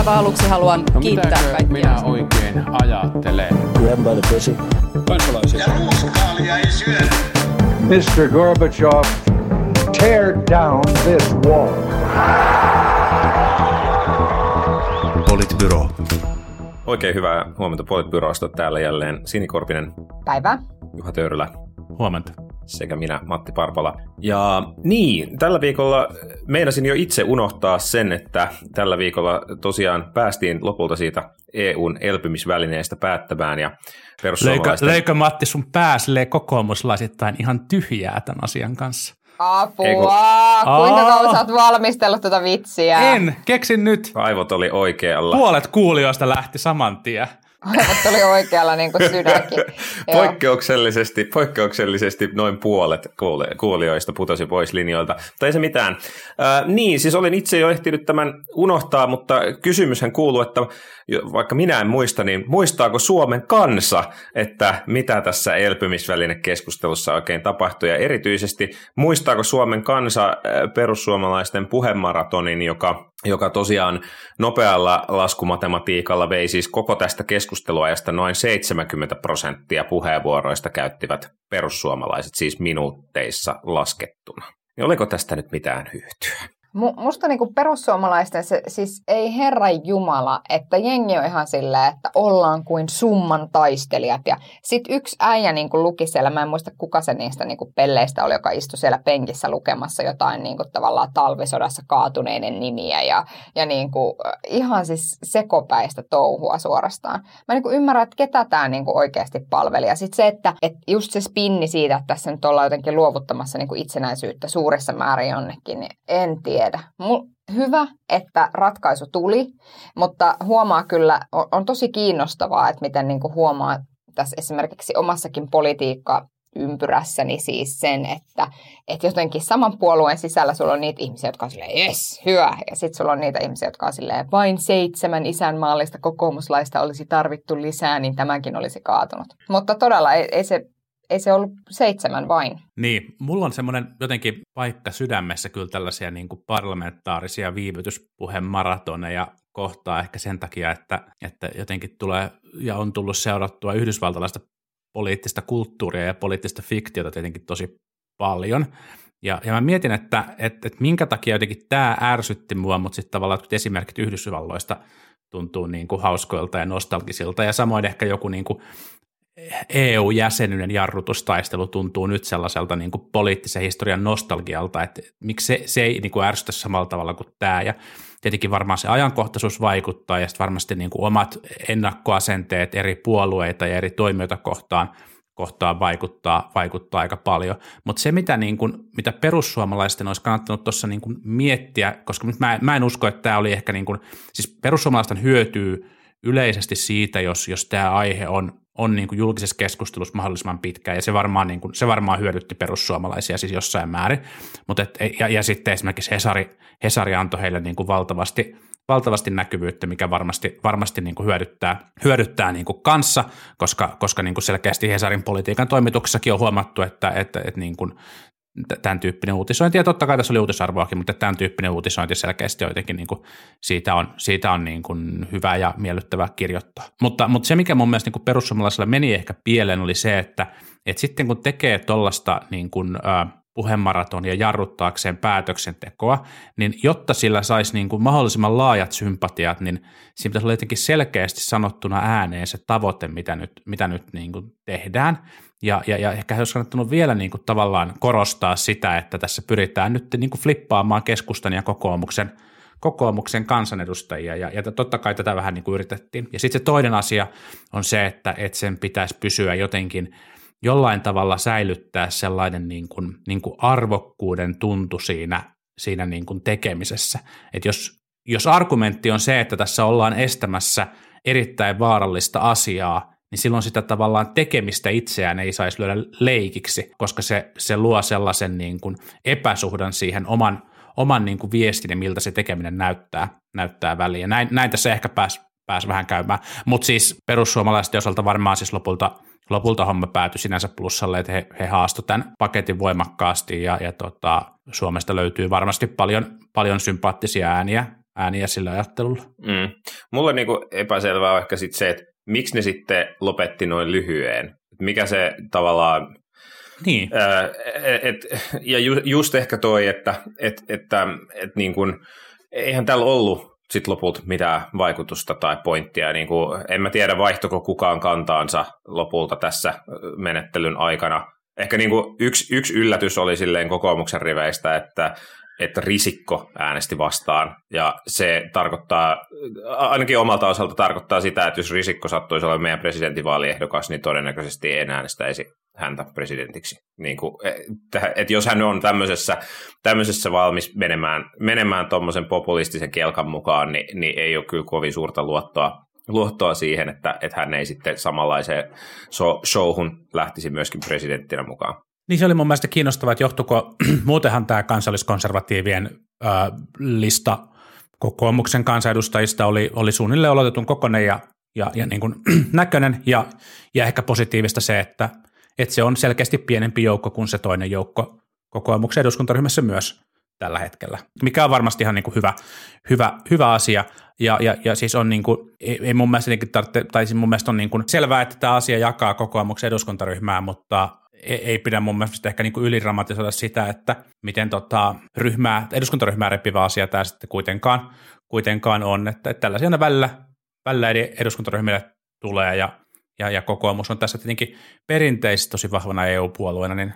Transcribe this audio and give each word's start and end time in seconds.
aivan 0.00 0.18
aluksi 0.18 0.48
haluan 0.48 0.84
No 0.94 1.00
kiittää 1.00 1.30
kaikkia. 1.42 1.66
minä 1.72 2.02
oikein 2.04 2.64
ajattelen? 2.82 3.48
Grab 3.74 3.98
by 3.98 4.20
the 4.20 4.34
pussy. 4.34 4.56
Kansalaisia. 5.08 5.60
Ja 5.60 5.66
ruuskaalia 5.78 6.56
ei 6.58 6.70
syödä. 6.70 7.10
Mr. 7.80 8.28
Gorbachev, 8.32 9.02
tear 10.00 10.34
down 10.50 10.80
this 11.04 11.34
wall. 11.46 11.72
Politbyro. 15.28 15.88
Oikein 16.86 17.14
hyvää 17.14 17.44
huomenta 17.58 17.84
Politbyrosta. 17.84 18.48
Täällä 18.48 18.80
jälleen 18.80 19.20
Sinikorpinen, 19.24 19.92
Päivää. 20.24 20.58
Juha 20.96 21.12
Töyrylä 21.12 21.48
Huomenta. 21.98 22.32
Sekä 22.66 22.96
minä, 22.96 23.20
Matti 23.26 23.52
Parpala. 23.52 23.94
Ja 24.18 24.62
niin, 24.84 25.38
tällä 25.38 25.60
viikolla 25.60 26.08
meinasin 26.46 26.86
jo 26.86 26.94
itse 26.94 27.22
unohtaa 27.22 27.78
sen, 27.78 28.12
että 28.12 28.48
tällä 28.74 28.98
viikolla 28.98 29.40
tosiaan 29.60 30.10
päästiin 30.14 30.58
lopulta 30.62 30.96
siitä 30.96 31.30
EUn 31.54 31.96
elpymisvälineestä 32.00 32.96
päättämään 32.96 33.58
ja 33.58 33.68
Löikö, 33.68 33.82
perussuomalaisten... 34.22 34.88
löikö 34.88 35.14
Matti 35.14 35.46
sun 35.46 35.64
pää 35.72 35.98
silleen 35.98 36.28
kokoomuslaisittain 36.28 37.36
ihan 37.38 37.60
tyhjää 37.68 38.20
tämän 38.24 38.44
asian 38.44 38.76
kanssa? 38.76 39.14
Apua! 39.38 39.86
Ei 39.86 39.94
kun- 39.94 40.04
Kuinka 40.76 41.04
kauan 41.04 41.30
sä 41.30 41.38
oot 41.38 41.52
valmistellut 41.52 42.20
tätä 42.20 42.42
vitsiä? 42.42 43.00
En, 43.00 43.36
keksin 43.46 43.84
nyt. 43.84 44.10
Aivot 44.14 44.52
oli 44.52 44.70
oikealla. 44.72 45.36
Puolet 45.36 45.66
kuulijoista 45.66 46.28
lähti 46.28 46.58
saman 46.58 47.02
tien. 47.02 47.26
Aivot 47.60 47.96
oli 48.08 48.22
oikealla 48.22 48.76
niin 48.76 48.92
kuin 48.92 49.10
sydänkin. 49.10 49.64
Poikkeuksellisesti, 50.12 51.24
poikkeuksellisesti 51.24 52.28
noin 52.32 52.58
puolet 52.58 53.08
kuuli- 53.18 53.56
kuulijoista 53.56 54.12
putosi 54.12 54.46
pois 54.46 54.72
linjoilta. 54.72 55.12
Mutta 55.12 55.46
ei 55.46 55.52
se 55.52 55.58
mitään. 55.58 55.96
Ää, 56.38 56.64
niin, 56.66 57.00
siis 57.00 57.14
olin 57.14 57.34
itse 57.34 57.58
jo 57.58 57.70
ehtinyt 57.70 58.06
tämän 58.06 58.34
unohtaa, 58.54 59.06
mutta 59.06 59.40
kysymyshän 59.62 60.12
kuuluu, 60.12 60.40
että 60.40 60.60
vaikka 61.32 61.54
minä 61.54 61.80
en 61.80 61.86
muista, 61.86 62.24
niin 62.24 62.44
muistaako 62.46 62.98
Suomen 62.98 63.42
kansa, 63.46 64.04
että 64.34 64.82
mitä 64.86 65.20
tässä 65.20 65.56
elpymisvälinekeskustelussa 65.56 67.14
oikein 67.14 67.42
tapahtui, 67.42 67.88
ja 67.88 67.96
erityisesti 67.96 68.70
muistaako 68.96 69.42
Suomen 69.42 69.82
kansa 69.82 70.36
perussuomalaisten 70.74 71.66
puhemaratonin, 71.66 72.62
joka, 72.62 73.09
joka 73.24 73.50
tosiaan 73.50 74.00
nopealla 74.38 75.04
laskumatematiikalla 75.08 76.28
vei 76.28 76.48
siis 76.48 76.68
koko 76.68 76.94
tästä 76.94 77.24
keskusteluajasta 77.24 78.12
noin 78.12 78.34
70 78.34 79.14
prosenttia 79.14 79.84
puheenvuoroista 79.84 80.70
käyttivät 80.70 81.30
perussuomalaiset, 81.50 82.34
siis 82.34 82.60
minuutteissa 82.60 83.60
laskettuna. 83.62 84.46
Niin 84.76 84.84
oliko 84.84 85.06
tästä 85.06 85.36
nyt 85.36 85.52
mitään 85.52 85.90
hyötyä? 85.92 86.48
Mu- 86.76 87.00
musta 87.00 87.28
niinku 87.28 87.52
perussuomalaisten 87.54 88.44
se, 88.44 88.62
siis 88.68 89.02
ei 89.08 89.36
herra 89.36 89.70
jumala, 89.70 90.40
että 90.48 90.76
jengi 90.76 91.18
on 91.18 91.24
ihan 91.24 91.46
silleen, 91.46 91.92
että 91.92 92.10
ollaan 92.14 92.64
kuin 92.64 92.88
summan 92.88 93.48
taistelijat. 93.52 94.20
Ja 94.26 94.36
sit 94.62 94.82
yksi 94.88 95.16
äijä 95.20 95.52
niinku 95.52 95.82
luki 95.82 96.06
siellä, 96.06 96.30
mä 96.30 96.42
en 96.42 96.48
muista 96.48 96.70
kuka 96.78 97.00
se 97.00 97.14
niistä 97.14 97.44
niinku 97.44 97.72
pelleistä 97.74 98.24
oli, 98.24 98.34
joka 98.34 98.50
istui 98.50 98.78
siellä 98.78 98.98
penkissä 99.04 99.50
lukemassa 99.50 100.02
jotain 100.02 100.42
niinku 100.42 100.64
tavallaan 100.72 101.12
talvisodassa 101.14 101.82
kaatuneiden 101.86 102.60
nimiä. 102.60 103.02
Ja, 103.02 103.24
ja 103.54 103.66
niinku, 103.66 104.16
äh, 104.26 104.32
ihan 104.48 104.86
siis 104.86 105.18
sekopäistä 105.22 106.02
touhua 106.10 106.58
suorastaan. 106.58 107.20
Mä 107.48 107.54
niinku 107.54 107.70
ymmärrän, 107.70 108.02
että 108.02 108.16
ketä 108.16 108.44
tämä 108.44 108.68
niinku 108.68 108.96
oikeasti 108.96 109.40
palveli. 109.50 109.86
Ja 109.86 109.96
sit 109.96 110.14
se, 110.14 110.26
että 110.26 110.54
et 110.62 110.72
just 110.88 111.12
se 111.12 111.20
spinni 111.20 111.66
siitä, 111.66 111.94
että 111.96 112.06
tässä 112.06 112.30
nyt 112.30 112.44
ollaan 112.44 112.66
jotenkin 112.66 112.96
luovuttamassa 112.96 113.58
niinku 113.58 113.74
itsenäisyyttä 113.74 114.48
suurissa 114.48 114.92
määrin 114.92 115.30
jonnekin, 115.30 115.80
niin 115.80 115.96
en 116.08 116.42
tiedä. 116.42 116.59
Mul, 116.98 117.20
hyvä, 117.54 117.86
että 118.08 118.50
ratkaisu 118.54 119.06
tuli, 119.12 119.46
mutta 119.96 120.36
huomaa 120.44 120.84
kyllä, 120.84 121.20
on, 121.32 121.46
on 121.52 121.64
tosi 121.64 121.88
kiinnostavaa, 121.88 122.68
että 122.68 122.80
miten 122.80 123.08
niinku 123.08 123.32
huomaa 123.34 123.78
tässä 124.14 124.34
esimerkiksi 124.38 124.92
omassakin 124.96 125.50
politiikka 125.50 126.26
ympyrässäni 126.56 127.38
siis 127.38 127.80
sen, 127.80 128.06
että, 128.06 128.48
että 128.88 129.06
jotenkin 129.06 129.40
saman 129.40 129.78
puolueen 129.78 130.18
sisällä 130.18 130.54
sulla 130.54 130.72
on 130.72 130.80
niitä 130.80 131.02
ihmisiä, 131.02 131.28
jotka 131.28 131.46
on 131.46 131.50
silleen, 131.50 131.78
yes, 131.78 132.20
hyvä. 132.26 132.58
Ja 132.70 132.76
sitten 132.76 132.96
sulla 132.96 133.12
on 133.12 133.20
niitä 133.20 133.38
ihmisiä, 133.42 133.68
jotka 133.68 133.86
on 133.86 133.92
silleen, 133.92 134.30
vain 134.30 134.58
seitsemän 134.58 135.26
isänmaallista 135.26 135.98
kokoomuslaista 136.00 136.80
olisi 136.80 137.06
tarvittu 137.06 137.62
lisää, 137.62 137.98
niin 137.98 138.16
tämäkin 138.16 138.56
olisi 138.56 138.80
kaatunut. 138.80 139.26
Mutta 139.48 139.74
todella 139.74 140.12
ei, 140.12 140.28
ei, 140.32 140.44
se, 140.44 140.60
ei 141.10 141.20
se 141.20 141.32
ollut 141.32 141.50
seitsemän 141.70 142.28
vain. 142.28 142.58
Niin, 142.76 143.14
mulla 143.20 143.44
on 143.44 143.52
semmoinen 143.52 143.88
jotenkin 144.00 144.40
paikka 144.54 144.90
sydämessä 144.90 145.48
kyllä 145.48 145.68
tällaisia 145.68 146.10
niin 146.10 146.28
kuin 146.28 146.42
parlamentaarisia 146.46 147.54
viivytyspuhemaratoneja 147.54 149.28
kohtaa 149.52 150.00
ehkä 150.00 150.18
sen 150.18 150.38
takia, 150.38 150.70
että, 150.70 151.04
että 151.22 151.50
jotenkin 151.58 151.96
tulee 151.98 152.30
ja 152.54 152.76
on 152.76 152.92
tullut 152.92 153.16
seurattua 153.16 153.72
yhdysvaltalaista 153.72 154.40
poliittista 154.92 155.42
kulttuuria 155.42 156.04
ja 156.04 156.14
poliittista 156.14 156.62
fiktiota 156.62 157.10
tietenkin 157.10 157.46
tosi 157.46 157.76
paljon. 158.18 158.66
Ja, 159.22 159.40
ja 159.44 159.52
mä 159.52 159.60
mietin, 159.60 159.92
että, 159.92 160.24
että, 160.38 160.68
että 160.68 160.78
minkä 160.80 161.06
takia 161.06 161.34
jotenkin 161.34 161.66
tämä 161.68 161.96
ärsytti 162.00 162.54
mua, 162.54 162.78
mutta 162.78 162.96
sitten 162.96 163.10
tavallaan 163.10 163.40
esimerkit 163.52 163.98
Yhdysvalloista 163.98 164.76
tuntuu 165.30 165.66
niin 165.66 165.88
kuin 165.88 166.02
hauskoilta 166.02 166.58
ja 166.58 166.66
nostalgisilta, 166.66 167.44
ja 167.44 167.52
samoin 167.52 167.84
ehkä 167.84 168.06
joku 168.06 168.28
niin 168.28 168.44
kuin 168.44 168.62
EU-jäsenyyden 169.68 170.70
jarrutustaistelu 170.70 171.66
tuntuu 171.66 172.06
nyt 172.06 172.24
sellaiselta 172.24 172.76
niin 172.76 172.90
kuin 172.90 173.08
poliittisen 173.12 173.62
historian 173.62 174.04
nostalgialta, 174.04 174.82
että 174.82 175.02
miksi 175.20 175.46
se, 175.46 175.62
se 175.66 175.82
ei 175.82 176.00
niin 176.00 176.10
kuin 176.10 176.26
ärsytä 176.26 176.52
samalla 176.52 176.86
tavalla 176.86 177.14
kuin 177.14 177.28
tämä, 177.38 177.62
ja 177.62 177.74
tietenkin 178.20 178.50
varmaan 178.50 178.78
se 178.78 178.88
ajankohtaisuus 178.88 179.60
vaikuttaa, 179.60 180.18
ja 180.18 180.28
sitten 180.28 180.44
varmasti 180.44 180.74
niin 180.74 180.90
kuin 180.90 181.06
omat 181.06 181.38
ennakkoasenteet 181.68 182.74
eri 182.74 182.94
puolueita 182.94 183.66
ja 183.66 183.76
eri 183.76 183.90
toimijoita 183.90 184.36
kohtaan, 184.36 184.90
kohtaan 185.34 185.80
vaikuttaa, 185.80 186.50
vaikuttaa 186.54 187.00
aika 187.00 187.16
paljon. 187.16 187.56
Mutta 187.84 188.02
se, 188.02 188.12
mitä, 188.12 188.36
niin 188.36 188.56
kun, 188.56 188.88
mitä 188.96 189.12
perussuomalaisten 189.12 190.06
olisi 190.06 190.22
kannattanut 190.22 190.64
tuossa 190.64 190.86
niin 190.86 191.00
kun 191.00 191.20
miettiä, 191.24 191.92
koska 192.04 192.28
mä, 192.38 192.58
mä 192.62 192.76
en 192.76 192.84
usko, 192.84 193.06
että 193.06 193.22
tämä 193.22 193.38
oli 193.38 193.52
ehkä, 193.52 193.72
niin 193.72 193.84
kun, 193.84 194.00
siis 194.32 194.58
perussuomalaisten 194.62 195.22
hyötyy 195.22 195.90
yleisesti 196.22 196.76
siitä, 196.76 197.20
jos, 197.20 197.48
jos 197.48 197.64
tämä 197.64 197.90
aihe 197.90 198.28
on, 198.28 198.59
on 198.78 198.96
niin 198.96 199.08
kuin 199.08 199.18
julkisessa 199.18 199.56
keskustelussa 199.58 200.16
mahdollisimman 200.16 200.58
pitkään, 200.58 200.96
ja 200.96 201.02
se 201.02 201.12
varmaan, 201.12 201.46
niin 201.46 201.60
kuin, 201.60 201.74
se 201.74 201.86
varmaan 201.86 202.20
hyödytti 202.20 202.54
perussuomalaisia 202.54 203.38
siis 203.38 203.52
jossain 203.52 203.88
määrin. 203.88 204.20
Mut 204.66 204.78
et, 204.78 204.98
ja, 205.18 205.28
ja 205.28 205.42
sitten 205.42 205.74
esimerkiksi 205.74 206.10
Hesari, 206.10 206.50
Hesari 206.84 207.14
antoi 207.14 207.40
heille 207.40 207.60
niin 207.60 207.76
kuin 207.76 207.86
valtavasti, 207.86 208.56
valtavasti 208.88 209.30
näkyvyyttä, 209.30 209.86
mikä 209.86 210.10
varmasti, 210.10 210.58
varmasti 210.64 211.00
niin 211.00 211.14
kuin 211.14 211.26
hyödyttää, 211.26 211.90
hyödyttää 212.04 212.52
niin 212.52 212.64
kuin 212.64 212.82
kanssa, 212.82 213.24
koska, 213.58 213.96
koska 214.00 214.22
niin 214.22 214.34
kuin 214.34 214.42
selkeästi 214.42 214.88
Hesarin 214.88 215.22
politiikan 215.22 215.68
toimituksessakin 215.68 216.32
on 216.32 216.38
huomattu, 216.38 216.82
että, 216.82 217.10
että, 217.10 217.40
että 217.44 217.60
niin 217.60 217.76
kuin 217.76 217.94
tämän 218.82 219.00
tyyppinen 219.00 219.34
uutisointi, 219.34 219.78
ja 219.78 219.84
totta 219.84 220.06
kai 220.06 220.16
tässä 220.16 220.32
oli 220.32 220.38
uutisarvoakin, 220.38 220.98
mutta 220.98 221.14
tämän 221.14 221.36
tyyppinen 221.36 221.70
uutisointi 221.70 222.14
selkeästi 222.14 222.64
jotenkin 222.64 222.96
niin 222.96 223.06
kuin 223.06 223.22
siitä 223.62 223.94
on, 223.94 224.14
siitä 224.16 224.52
on 224.52 224.64
niin 224.64 224.82
kuin 224.82 225.28
hyvä 225.32 225.56
ja 225.56 225.74
miellyttävä 225.76 226.28
kirjoittaa. 226.36 226.84
Mutta, 227.02 227.28
mutta 227.28 227.46
se, 227.46 227.56
mikä 227.56 227.74
mun 227.74 227.90
mielestä 227.90 228.10
niin 228.10 228.24
perussuomalaisella 228.24 228.86
meni 228.86 229.14
ehkä 229.14 229.34
pieleen, 229.44 229.80
oli 229.80 229.94
se, 229.94 230.18
että, 230.18 230.46
että 230.86 231.00
sitten 231.00 231.26
kun 231.26 231.42
tekee 231.42 231.78
tuollaista 231.78 232.40
niin 232.50 232.70
kuin, 232.70 232.96
äh, 233.06 233.39
puhemaratonia 233.60 234.34
jarruttaakseen 234.34 235.16
päätöksentekoa, 235.16 236.24
niin 236.56 236.74
jotta 236.82 237.14
sillä 237.14 237.42
saisi 237.42 237.72
niin 237.72 237.88
kuin 237.88 238.02
mahdollisimman 238.02 238.58
laajat 238.58 238.92
sympatiat, 238.92 239.60
niin 239.60 239.82
siinä 240.14 240.30
pitäisi 240.30 240.44
olla 240.44 240.52
jotenkin 240.52 240.78
selkeästi 240.78 241.40
sanottuna 241.40 242.00
ääneen 242.02 242.46
se 242.46 242.58
tavoite, 242.66 243.08
mitä 243.08 243.36
nyt, 243.36 243.62
mitä 243.66 243.88
nyt 243.88 244.12
niin 244.12 244.32
kuin 244.32 244.52
tehdään. 244.64 245.18
Ja, 245.62 245.82
ja, 245.86 245.98
ja 245.98 246.12
ehkä 246.12 246.36
olisi 246.36 246.52
kannattanut 246.52 246.90
vielä 246.90 247.14
niin 247.14 247.30
kuin 247.30 247.42
tavallaan 247.46 247.94
korostaa 247.98 248.56
sitä, 248.56 248.98
että 248.98 249.18
tässä 249.18 249.42
pyritään 249.46 249.92
nyt 249.92 250.16
niin 250.16 250.30
kuin 250.30 250.40
flippaamaan 250.40 251.02
keskustan 251.02 251.52
ja 251.52 251.62
kokoomuksen, 251.62 252.32
kokoomuksen 252.80 253.44
kansanedustajia, 253.44 254.36
ja, 254.36 254.50
ja 254.50 254.62
totta 254.62 254.98
kai 254.98 255.14
tätä 255.14 255.36
vähän 255.36 255.54
niin 255.54 255.64
kuin 255.64 255.74
yritettiin. 255.74 256.28
Ja 256.32 256.38
sitten 256.38 256.60
se 256.60 256.64
toinen 256.64 256.94
asia 256.94 257.26
on 257.72 257.84
se, 257.84 258.06
että, 258.06 258.34
että 258.38 258.58
sen 258.58 258.78
pitäisi 258.78 259.16
pysyä 259.20 259.54
jotenkin 259.54 260.14
jollain 260.62 261.00
tavalla 261.00 261.38
säilyttää 261.38 262.10
sellainen 262.10 262.68
niin 262.68 262.88
kuin, 262.88 263.14
niin 263.28 263.40
kuin 263.40 263.54
arvokkuuden 263.58 264.58
tuntu 264.58 264.98
siinä, 264.98 265.54
siinä 265.80 266.06
niin 266.06 266.26
kuin 266.26 266.42
tekemisessä. 266.42 267.18
Että 267.52 267.68
jos, 267.68 268.00
jos 268.28 268.46
argumentti 268.46 269.10
on 269.10 269.20
se, 269.20 269.40
että 269.40 269.56
tässä 269.56 269.84
ollaan 269.84 270.12
estämässä 270.12 270.86
erittäin 271.24 271.78
vaarallista 271.78 272.40
asiaa, 272.40 273.12
niin 273.30 273.38
silloin 273.38 273.62
sitä 273.62 273.82
tavallaan 273.82 274.34
tekemistä 274.34 274.90
itseään 274.90 275.38
ei 275.38 275.52
saisi 275.52 275.78
lyödä 275.78 275.96
leikiksi, 276.20 276.90
koska 276.98 277.22
se, 277.22 277.50
se 277.58 277.76
luo 277.76 278.02
sellaisen 278.02 278.58
niin 278.58 278.80
kuin 278.80 278.96
epäsuhdan 279.24 279.92
siihen 279.92 280.26
oman, 280.26 280.62
oman 280.96 281.24
niin 281.24 281.38
kuin 281.38 281.50
viestin 281.50 281.90
ja 281.90 281.96
miltä 281.96 282.20
se 282.20 282.32
tekeminen 282.32 282.76
näyttää, 282.76 283.28
näyttää 283.54 283.98
väliin. 283.98 284.28
Näin, 284.28 284.48
näin 284.50 284.70
tässä 284.70 284.92
ehkä 284.92 285.08
pääsi 285.08 285.40
pääs 285.66 285.88
vähän 285.88 286.06
käymään. 286.06 286.38
Mutta 286.66 286.86
siis 286.86 287.16
perussuomalaisten 287.26 287.98
osalta 287.98 288.24
varmaan 288.24 288.56
siis 288.56 288.72
lopulta, 288.72 289.18
lopulta 289.50 289.84
homma 289.84 290.06
päätyi 290.06 290.38
sinänsä 290.38 290.68
plussalle, 290.76 291.18
että 291.18 291.32
he, 291.32 291.46
he 291.60 291.66
haastoivat 291.66 292.06
tämän 292.06 292.32
paketin 292.38 292.78
voimakkaasti 292.78 293.62
ja, 293.62 293.78
ja 293.80 293.92
tota, 293.92 294.42
Suomesta 294.72 295.16
löytyy 295.16 295.50
varmasti 295.50 295.86
paljon, 295.86 296.26
paljon 296.54 296.80
sympaattisia 296.80 297.48
ääniä, 297.48 297.86
ääniä 298.16 298.46
sillä 298.46 298.70
ajattelulla. 298.70 299.22
Mm. 299.22 299.70
Mulla 300.12 300.28
on 300.28 300.36
niinku 300.36 300.66
epäselvää 300.72 301.38
ehkä 301.38 301.56
sit 301.56 301.74
se, 301.74 301.90
että 301.90 302.04
miksi 302.26 302.54
ne 302.54 302.62
sitten 302.62 303.06
lopetti 303.20 303.66
noin 303.66 303.92
lyhyeen. 303.92 304.54
Mikä 304.80 305.06
se 305.06 305.32
tavallaan 305.50 306.16
Niin, 306.86 307.10
Ää, 307.14 307.50
et, 308.02 308.16
ja 308.60 308.78
ju, 308.78 309.00
just 309.04 309.34
ehkä 309.34 309.58
toi, 309.58 309.86
että 309.86 310.14
et, 310.38 310.62
että 310.68 311.06
et 311.34 311.50
niin 311.56 311.74
kun, 311.74 311.98
eihän 312.52 312.86
täällä 312.86 313.04
ollut 313.04 313.50
sit 313.70 313.88
lopulta 313.88 314.20
mitään 314.26 314.62
vaikutusta 314.78 315.34
tai 315.34 315.56
pointtia. 315.64 316.12
Niin 316.12 316.26
kuin, 316.26 316.64
en 316.68 316.82
mä 316.82 316.90
tiedä, 316.90 317.18
vaihtoko 317.18 317.60
kukaan 317.60 318.00
kantaansa 318.00 318.64
lopulta 318.88 319.36
tässä 319.36 319.74
menettelyn 320.16 320.76
aikana. 320.76 321.26
Ehkä 321.56 321.76
niin 321.76 321.90
kuin 321.90 322.16
yksi, 322.20 322.56
yksi 322.56 322.74
yllätys 322.74 323.18
oli 323.18 323.36
silleen 323.36 323.68
kokoomuksen 323.68 324.22
riveistä, 324.22 324.76
että, 324.76 325.14
että 325.60 325.80
Risikko 325.80 326.50
äänesti 326.58 326.98
vastaan. 326.98 327.56
Ja 327.72 327.94
se 328.06 328.42
tarkoittaa, 328.52 329.16
ainakin 329.76 330.18
omalta 330.18 330.48
osalta 330.48 330.74
tarkoittaa 330.74 331.20
sitä, 331.20 331.46
että 331.46 331.60
jos 331.60 331.70
Risikko 331.70 332.08
sattuisi 332.08 332.46
olemaan 332.46 332.62
meidän 332.62 332.80
presidentinvaaliehdokas, 332.80 333.90
niin 333.90 334.02
todennäköisesti 334.02 334.78
en 334.78 334.90
äänestäisi 334.90 335.44
häntä 335.80 336.04
presidentiksi. 336.14 336.76
Niin 336.98 337.16
kuin, 337.16 337.34
että 338.16 338.32
jos 338.32 338.46
hän 338.46 338.62
on 338.62 338.80
tämmöisessä, 338.80 339.36
tämmöisessä 339.82 340.32
valmis 340.32 340.76
menemään, 340.76 341.24
menemään 341.40 341.88
tuommoisen 341.88 342.24
populistisen 342.24 342.90
kelkan 342.90 343.28
mukaan, 343.28 343.72
niin, 343.72 344.00
niin 344.00 344.18
ei 344.18 344.36
ole 344.36 344.44
kyllä 344.44 344.64
kovin 344.64 344.92
suurta 344.92 345.22
luottoa, 345.22 345.78
luottoa 346.08 346.54
siihen, 346.54 346.88
että, 346.88 347.18
että 347.20 347.40
hän 347.40 347.54
ei 347.54 347.66
sitten 347.66 347.98
samanlaiseen 347.98 348.64
showhun 349.46 350.06
lähtisi 350.14 350.50
myöskin 350.50 350.80
presidenttinä 350.88 351.42
mukaan. 351.42 351.74
Niin 352.08 352.18
se 352.18 352.26
oli 352.26 352.34
mun 352.34 352.46
mielestä 352.46 352.68
kiinnostavaa, 352.68 353.12
että 353.12 353.24
johtuko 353.24 353.74
muutenhan 354.04 354.46
tämä 354.46 354.62
kansalliskonservatiivien 354.62 355.90
ää, 356.22 356.50
lista 356.78 357.38
kokoomuksen 357.98 358.64
kansanedustajista 358.64 359.46
oli, 359.46 359.70
oli 359.74 359.92
suunnilleen 359.92 360.32
olotetun 360.32 360.66
kokonen 360.66 361.06
ja, 361.06 361.20
ja, 361.56 361.70
ja 361.74 361.86
niin 361.86 362.00
kuin 362.00 362.14
näköinen 362.52 363.02
ja, 363.06 363.26
ja 363.74 363.86
ehkä 363.86 364.02
positiivista 364.02 364.60
se, 364.60 364.80
että, 364.80 365.08
että 365.62 365.74
se 365.74 365.82
on 365.82 365.96
selkeästi 365.96 366.38
pienempi 366.38 366.82
joukko 366.82 367.10
kuin 367.10 367.28
se 367.28 367.38
toinen 367.38 367.70
joukko 367.70 368.18
kokoomuksen 368.50 369.00
eduskuntaryhmässä 369.00 369.62
myös 369.62 370.00
tällä 370.38 370.58
hetkellä, 370.58 370.98
mikä 371.22 371.44
on 371.44 371.50
varmasti 371.50 371.84
ihan 371.84 371.94
niin 371.94 372.02
kuin 372.02 372.14
hyvä, 372.14 372.34
hyvä, 372.90 373.18
hyvä 373.30 373.52
asia. 373.52 373.84
Ja, 374.20 374.38
ja, 374.40 374.56
ja 374.64 374.74
siis 374.74 374.94
on 374.94 375.08
niin 375.08 375.22
kuin, 375.22 375.38
ei, 375.60 375.94
mun 375.94 376.10
mielestä, 376.10 376.30
tarvitse, 376.52 376.84
tai 376.84 377.06
siis 377.06 377.14
mun 377.14 377.28
mielestä 377.28 377.50
on 377.50 377.56
niin 377.56 377.70
kuin 377.70 377.84
selvää, 377.86 378.22
että 378.22 378.36
tämä 378.40 378.54
asia 378.54 378.78
jakaa 378.78 379.14
kokoomuksen 379.14 379.68
eduskuntaryhmää, 379.68 380.40
mutta 380.40 380.88
ei, 381.22 381.44
ei 381.44 381.58
pidä 381.58 381.80
mun 381.80 381.98
mielestä 381.98 382.28
ehkä 382.28 382.42
niin 382.42 382.52
kuin 382.52 382.66
ylidramatisoida 382.66 383.30
sitä, 383.30 383.66
että 383.66 383.96
miten 384.22 384.50
tota 384.50 384.94
ryhmää, 385.16 385.66
eduskuntaryhmää 385.72 386.28
repivä 386.28 386.64
asia 386.64 386.86
tämä 386.86 387.04
sitten 387.04 387.28
kuitenkaan, 387.28 387.90
kuitenkaan 388.28 388.82
on, 388.82 389.08
että, 389.08 389.30
että 389.30 389.40
tällaisia 389.40 389.80
välillä, 389.80 390.10
välillä 390.66 390.90
eduskuntaryhmille 390.90 391.90
tulee 392.20 392.56
ja, 392.56 392.79
ja, 393.20 393.30
ja 393.30 393.42
kokoomus 393.42 393.90
on 393.90 393.98
tässä 393.98 394.18
tietenkin 394.18 394.58
perinteisesti 394.86 395.50
tosi 395.50 395.70
vahvana 395.70 396.06
EU-puolueena, 396.06 396.74
niin, 396.74 396.94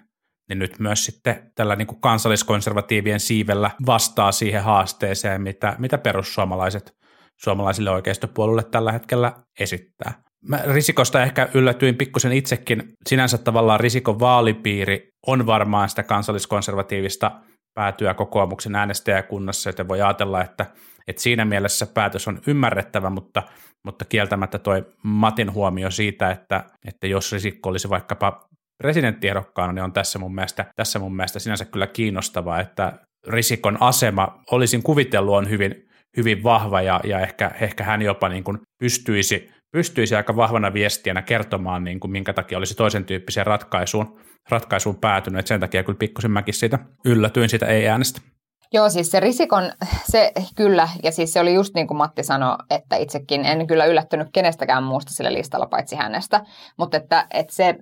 niin 0.49 0.59
nyt 0.59 0.79
myös 0.79 1.05
sitten 1.05 1.53
tällä 1.55 1.77
niin 1.77 1.87
kuin 1.87 2.01
kansalliskonservatiivien 2.01 3.21
siivellä 3.21 3.71
vastaa 3.87 4.33
siihen 4.33 4.63
haasteeseen, 4.63 5.43
mitä, 5.43 5.77
mitä 5.79 5.99
perussuomalaiset 5.99 6.97
suomalaisille 7.37 7.91
oikeistopuolueille 7.91 8.71
tällä 8.71 8.93
hetkellä 8.93 9.33
esittää. 9.61 10.23
Mä 10.49 10.61
Risikosta 10.67 11.23
ehkä 11.23 11.49
yllätyin 11.55 11.97
pikkusen 11.97 12.33
itsekin. 12.33 12.93
Sinänsä 13.07 13.39
tavallaan 13.39 13.81
Risikon 13.81 14.21
vaalipiiri 14.21 15.09
on 15.27 15.47
varmaan 15.47 15.89
sitä 15.89 16.03
kansalliskonservatiivista 16.03 17.41
päätyä 17.75 18.15
kokoomuksen 18.15 18.75
äänestäjäkunnassa, 18.75 19.69
joten 19.69 19.89
voi 19.89 20.01
ajatella, 20.01 20.43
että, 20.43 20.67
että 21.09 21.23
siinä 21.23 21.45
mielessä 21.45 21.87
päätös 21.87 22.29
on 22.29 22.41
ymmärrettävä, 22.47 23.11
mutta, 23.11 23.43
mutta 23.85 24.05
kieltämättä 24.05 24.59
toi 24.59 24.87
Matin 25.03 25.53
huomio 25.53 25.91
siitä, 25.91 26.31
että, 26.31 26.65
että 26.89 27.07
jos 27.07 27.33
Risikko 27.33 27.69
olisi 27.69 27.89
vaikkapa 27.89 28.49
presidenttiehdokkaana, 28.83 29.73
niin 29.73 29.83
on 29.83 29.93
tässä 29.93 30.19
mun 30.19 30.35
mielestä, 30.35 30.65
tässä 30.77 30.99
mun 30.99 31.17
mielestä 31.17 31.39
sinänsä 31.39 31.65
kyllä 31.65 31.87
kiinnostavaa, 31.87 32.61
että 32.61 32.93
Risikon 33.29 33.77
asema, 33.81 34.43
olisin 34.51 34.83
kuvitellut, 34.83 35.35
on 35.35 35.51
hyvin, 35.51 35.89
hyvin 36.17 36.43
vahva 36.43 36.83
ja, 36.83 37.01
ja 37.05 37.21
ehkä, 37.21 37.51
ehkä 37.61 37.85
hän 37.85 38.03
jopa 38.03 38.29
niin 38.29 38.45
kuin 38.45 38.59
pystyisi 38.79 39.55
pystyisi 39.75 40.17
aika 40.17 40.37
vahvana 40.37 40.73
viestiänä 40.73 41.23
kertomaan, 41.23 41.85
niin 41.85 42.01
kuin 42.01 42.11
minkä 42.11 42.33
takia 42.33 42.59
olisi 42.59 42.75
toisen 42.75 43.05
tyyppiseen 43.05 43.47
ratkaisuun, 43.47 44.21
ratkaisuun 44.49 44.97
päätynyt. 44.97 45.41
Et 45.41 45.47
sen 45.47 45.61
takia 45.61 45.83
kyllä 45.83 45.99
pikkusen 45.99 46.31
mäkin 46.31 46.55
siitä 46.55 46.79
yllätyin 47.05 47.49
sitä 47.49 47.67
ei-äänestä. 47.67 48.21
Joo, 48.73 48.89
siis 48.89 49.11
se 49.11 49.21
Risikon, 49.21 49.73
se 50.11 50.33
kyllä, 50.57 50.89
ja 51.03 51.13
siis 51.13 51.33
se 51.33 51.41
oli 51.41 51.55
just 51.55 51.75
niin 51.75 51.87
kuin 51.87 51.99
Matti 51.99 52.23
sanoi, 52.23 52.57
että 52.71 52.97
itsekin 52.97 53.45
en 53.45 53.67
kyllä 53.67 53.85
yllättynyt 53.85 54.29
kenestäkään 54.33 54.83
muusta 54.83 55.13
sillä 55.13 55.33
listalla 55.33 55.67
paitsi 55.67 55.97
hänestä, 55.97 56.41
mutta 56.77 56.97
että, 56.97 57.27
että 57.31 57.55
se, 57.55 57.75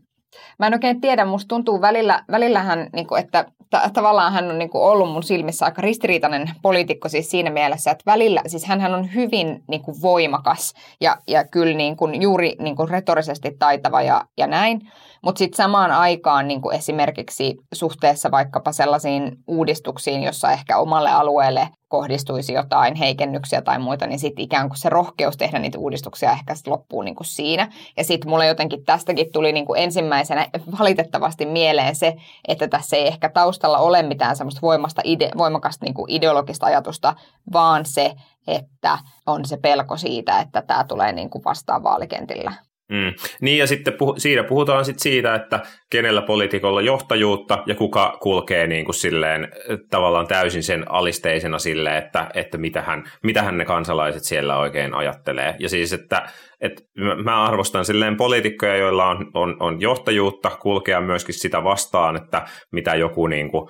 mä 0.59 0.67
en 0.67 0.75
oikein 0.75 1.01
tiedä, 1.01 1.25
musta 1.25 1.49
tuntuu 1.49 1.81
välillä, 1.81 2.25
välillähän, 2.31 2.89
niin 2.93 3.07
kuin, 3.07 3.21
että 3.21 3.45
t- 3.71 3.93
tavallaan 3.93 4.33
hän 4.33 4.51
on 4.51 4.59
niin 4.59 4.71
kuin 4.71 4.83
ollut 4.83 5.13
mun 5.13 5.23
silmissä 5.23 5.65
aika 5.65 5.83
ristiriitainen 5.83 6.51
poliitikko 6.63 7.09
siis 7.09 7.31
siinä 7.31 7.51
mielessä, 7.51 7.91
että 7.91 8.11
välillä, 8.11 8.43
siis 8.47 8.65
hän 8.65 8.95
on 8.95 9.15
hyvin 9.15 9.65
niin 9.69 9.83
kuin 9.83 10.03
voimakas 10.03 10.73
ja, 11.01 11.17
ja 11.29 11.45
kyllä 11.45 11.77
niin 11.77 11.97
kuin 11.97 12.23
juuri 12.23 12.57
niin 12.59 12.77
kuin 12.77 12.89
retorisesti 12.89 13.57
taitava 13.59 14.03
ja, 14.03 14.25
ja 14.39 14.47
näin, 14.47 14.81
mutta 15.23 15.39
sitten 15.39 15.57
samaan 15.57 15.91
aikaan 15.91 16.49
niin 16.49 16.61
kuin 16.61 16.77
esimerkiksi 16.77 17.57
suhteessa 17.75 18.31
vaikkapa 18.31 18.73
sellaisiin 18.73 19.37
uudistuksiin, 19.47 20.23
jossa 20.23 20.53
ehkä 20.53 20.79
omalle 20.79 21.11
alueelle 21.11 21.69
kohdistuisi 21.89 22.53
jotain 22.53 22.95
heikennyksiä 22.95 23.63
tai 23.63 23.79
muita, 23.79 24.07
niin 24.07 24.19
sitten 24.19 24.45
ikään 24.45 24.69
kuin 24.69 24.79
se 24.79 24.89
rohkeus 24.89 25.37
tehdä 25.37 25.59
niitä 25.59 25.79
uudistuksia 25.79 26.33
ehkä 26.33 26.55
sit 26.55 26.67
loppuu 26.67 27.03
niin 27.03 27.15
kuin 27.15 27.27
siinä. 27.27 27.73
Ja 27.97 28.05
sitten 28.05 28.31
mulle 28.31 28.47
jotenkin 28.47 28.85
tästäkin 28.85 29.33
tuli 29.33 29.53
niin 29.53 29.67
kuin 29.67 29.81
ensimmäisenä 29.81 30.49
valitettavasti 30.79 31.47
mieleen 31.47 31.95
se, 31.95 32.15
että 32.49 32.69
tässä 32.69 32.97
ei 32.97 33.07
ehkä 33.07 33.29
taustalla 33.29 33.79
ole 33.79 34.03
mitään 34.03 34.37
semmoista 34.37 34.63
voimasta 34.63 35.03
ide- 35.05 35.39
voimakasta 35.39 35.85
niin 35.85 35.95
kuin 35.95 36.11
ideologista 36.11 36.67
ajatusta, 36.67 37.15
vaan 37.53 37.87
se, 37.87 38.15
että 38.47 38.99
on 39.27 39.45
se 39.45 39.57
pelko 39.57 39.97
siitä, 39.97 40.41
että 40.41 40.63
tämä 40.63 40.85
tulee 40.85 41.13
niin 41.13 41.31
kuin 41.31 41.45
vastaan 41.45 41.83
vaalikentillä. 41.83 42.53
Mm. 42.91 43.15
Niin 43.41 43.59
ja 43.59 43.67
sitten 43.67 43.95
puh- 43.95 44.19
siinä 44.19 44.45
puhutaan 44.45 44.85
sit 44.85 44.99
siitä, 44.99 45.35
että 45.35 45.61
kenellä 45.91 46.23
poliitikolla 46.23 46.81
johtajuutta 46.81 47.63
ja 47.67 47.75
kuka 47.75 48.19
kulkee 48.23 48.67
niin 48.67 48.85
kuin 48.85 48.95
silleen, 48.95 49.49
tavallaan 49.91 50.27
täysin 50.27 50.63
sen 50.63 50.93
alisteisena 50.93 51.59
sille, 51.59 51.99
että, 51.99 52.31
että 52.35 52.59
mitähän, 52.59 53.05
mitähän 53.23 53.59
ne 53.59 53.65
kansalaiset 53.65 54.25
siellä 54.25 54.59
oikein 54.59 54.95
ajattelee. 54.95 55.55
Ja 55.59 55.69
siis, 55.69 55.93
että, 55.93 56.23
että 56.61 56.83
mä 57.25 57.45
arvostan 57.45 57.85
silleen 57.85 58.17
poliitikkoja, 58.17 58.77
joilla 58.77 59.07
on, 59.07 59.31
on, 59.35 59.57
on 59.61 59.81
johtajuutta 59.81 60.51
kulkea 60.51 61.01
myöskin 61.01 61.35
sitä 61.35 61.65
vastaan, 61.65 62.17
että 62.17 62.43
mitä 62.73 62.95
joku 62.95 63.27
niin 63.27 63.51
kuin, 63.51 63.69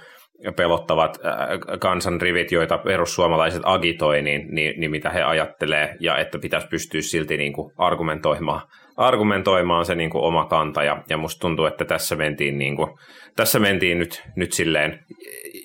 pelottavat 0.57 1.19
kansanrivit, 1.81 2.53
joita 2.53 2.79
perussuomalaiset 2.79 3.63
agitoi, 3.65 4.23
niin, 4.23 4.55
niin, 4.55 4.81
niin 4.81 4.91
mitä 4.91 5.11
he 5.11 5.23
ajattelee, 5.23 5.97
ja 6.01 6.17
että 6.17 6.39
pitäisi 6.39 6.69
pystyä 6.69 7.01
silti 7.01 7.37
niin 7.37 7.53
kuin 7.53 7.73
argumentoimaan 7.79 8.63
argumentoimaan 8.97 9.87
se 9.87 9.95
niin 9.95 10.11
kuin 10.11 10.25
oma 10.25 10.45
kanta 10.45 10.83
ja, 10.83 11.03
ja 11.09 11.17
musta 11.17 11.41
tuntuu, 11.41 11.65
että 11.65 11.85
tässä 11.85 12.17
mentiin, 12.17 12.59
niin 12.59 12.77
kuin, 12.77 12.91
tässä 13.37 13.59
mentiin 13.59 13.99
nyt, 13.99 14.23
nyt 14.37 14.53
silleen 14.53 14.99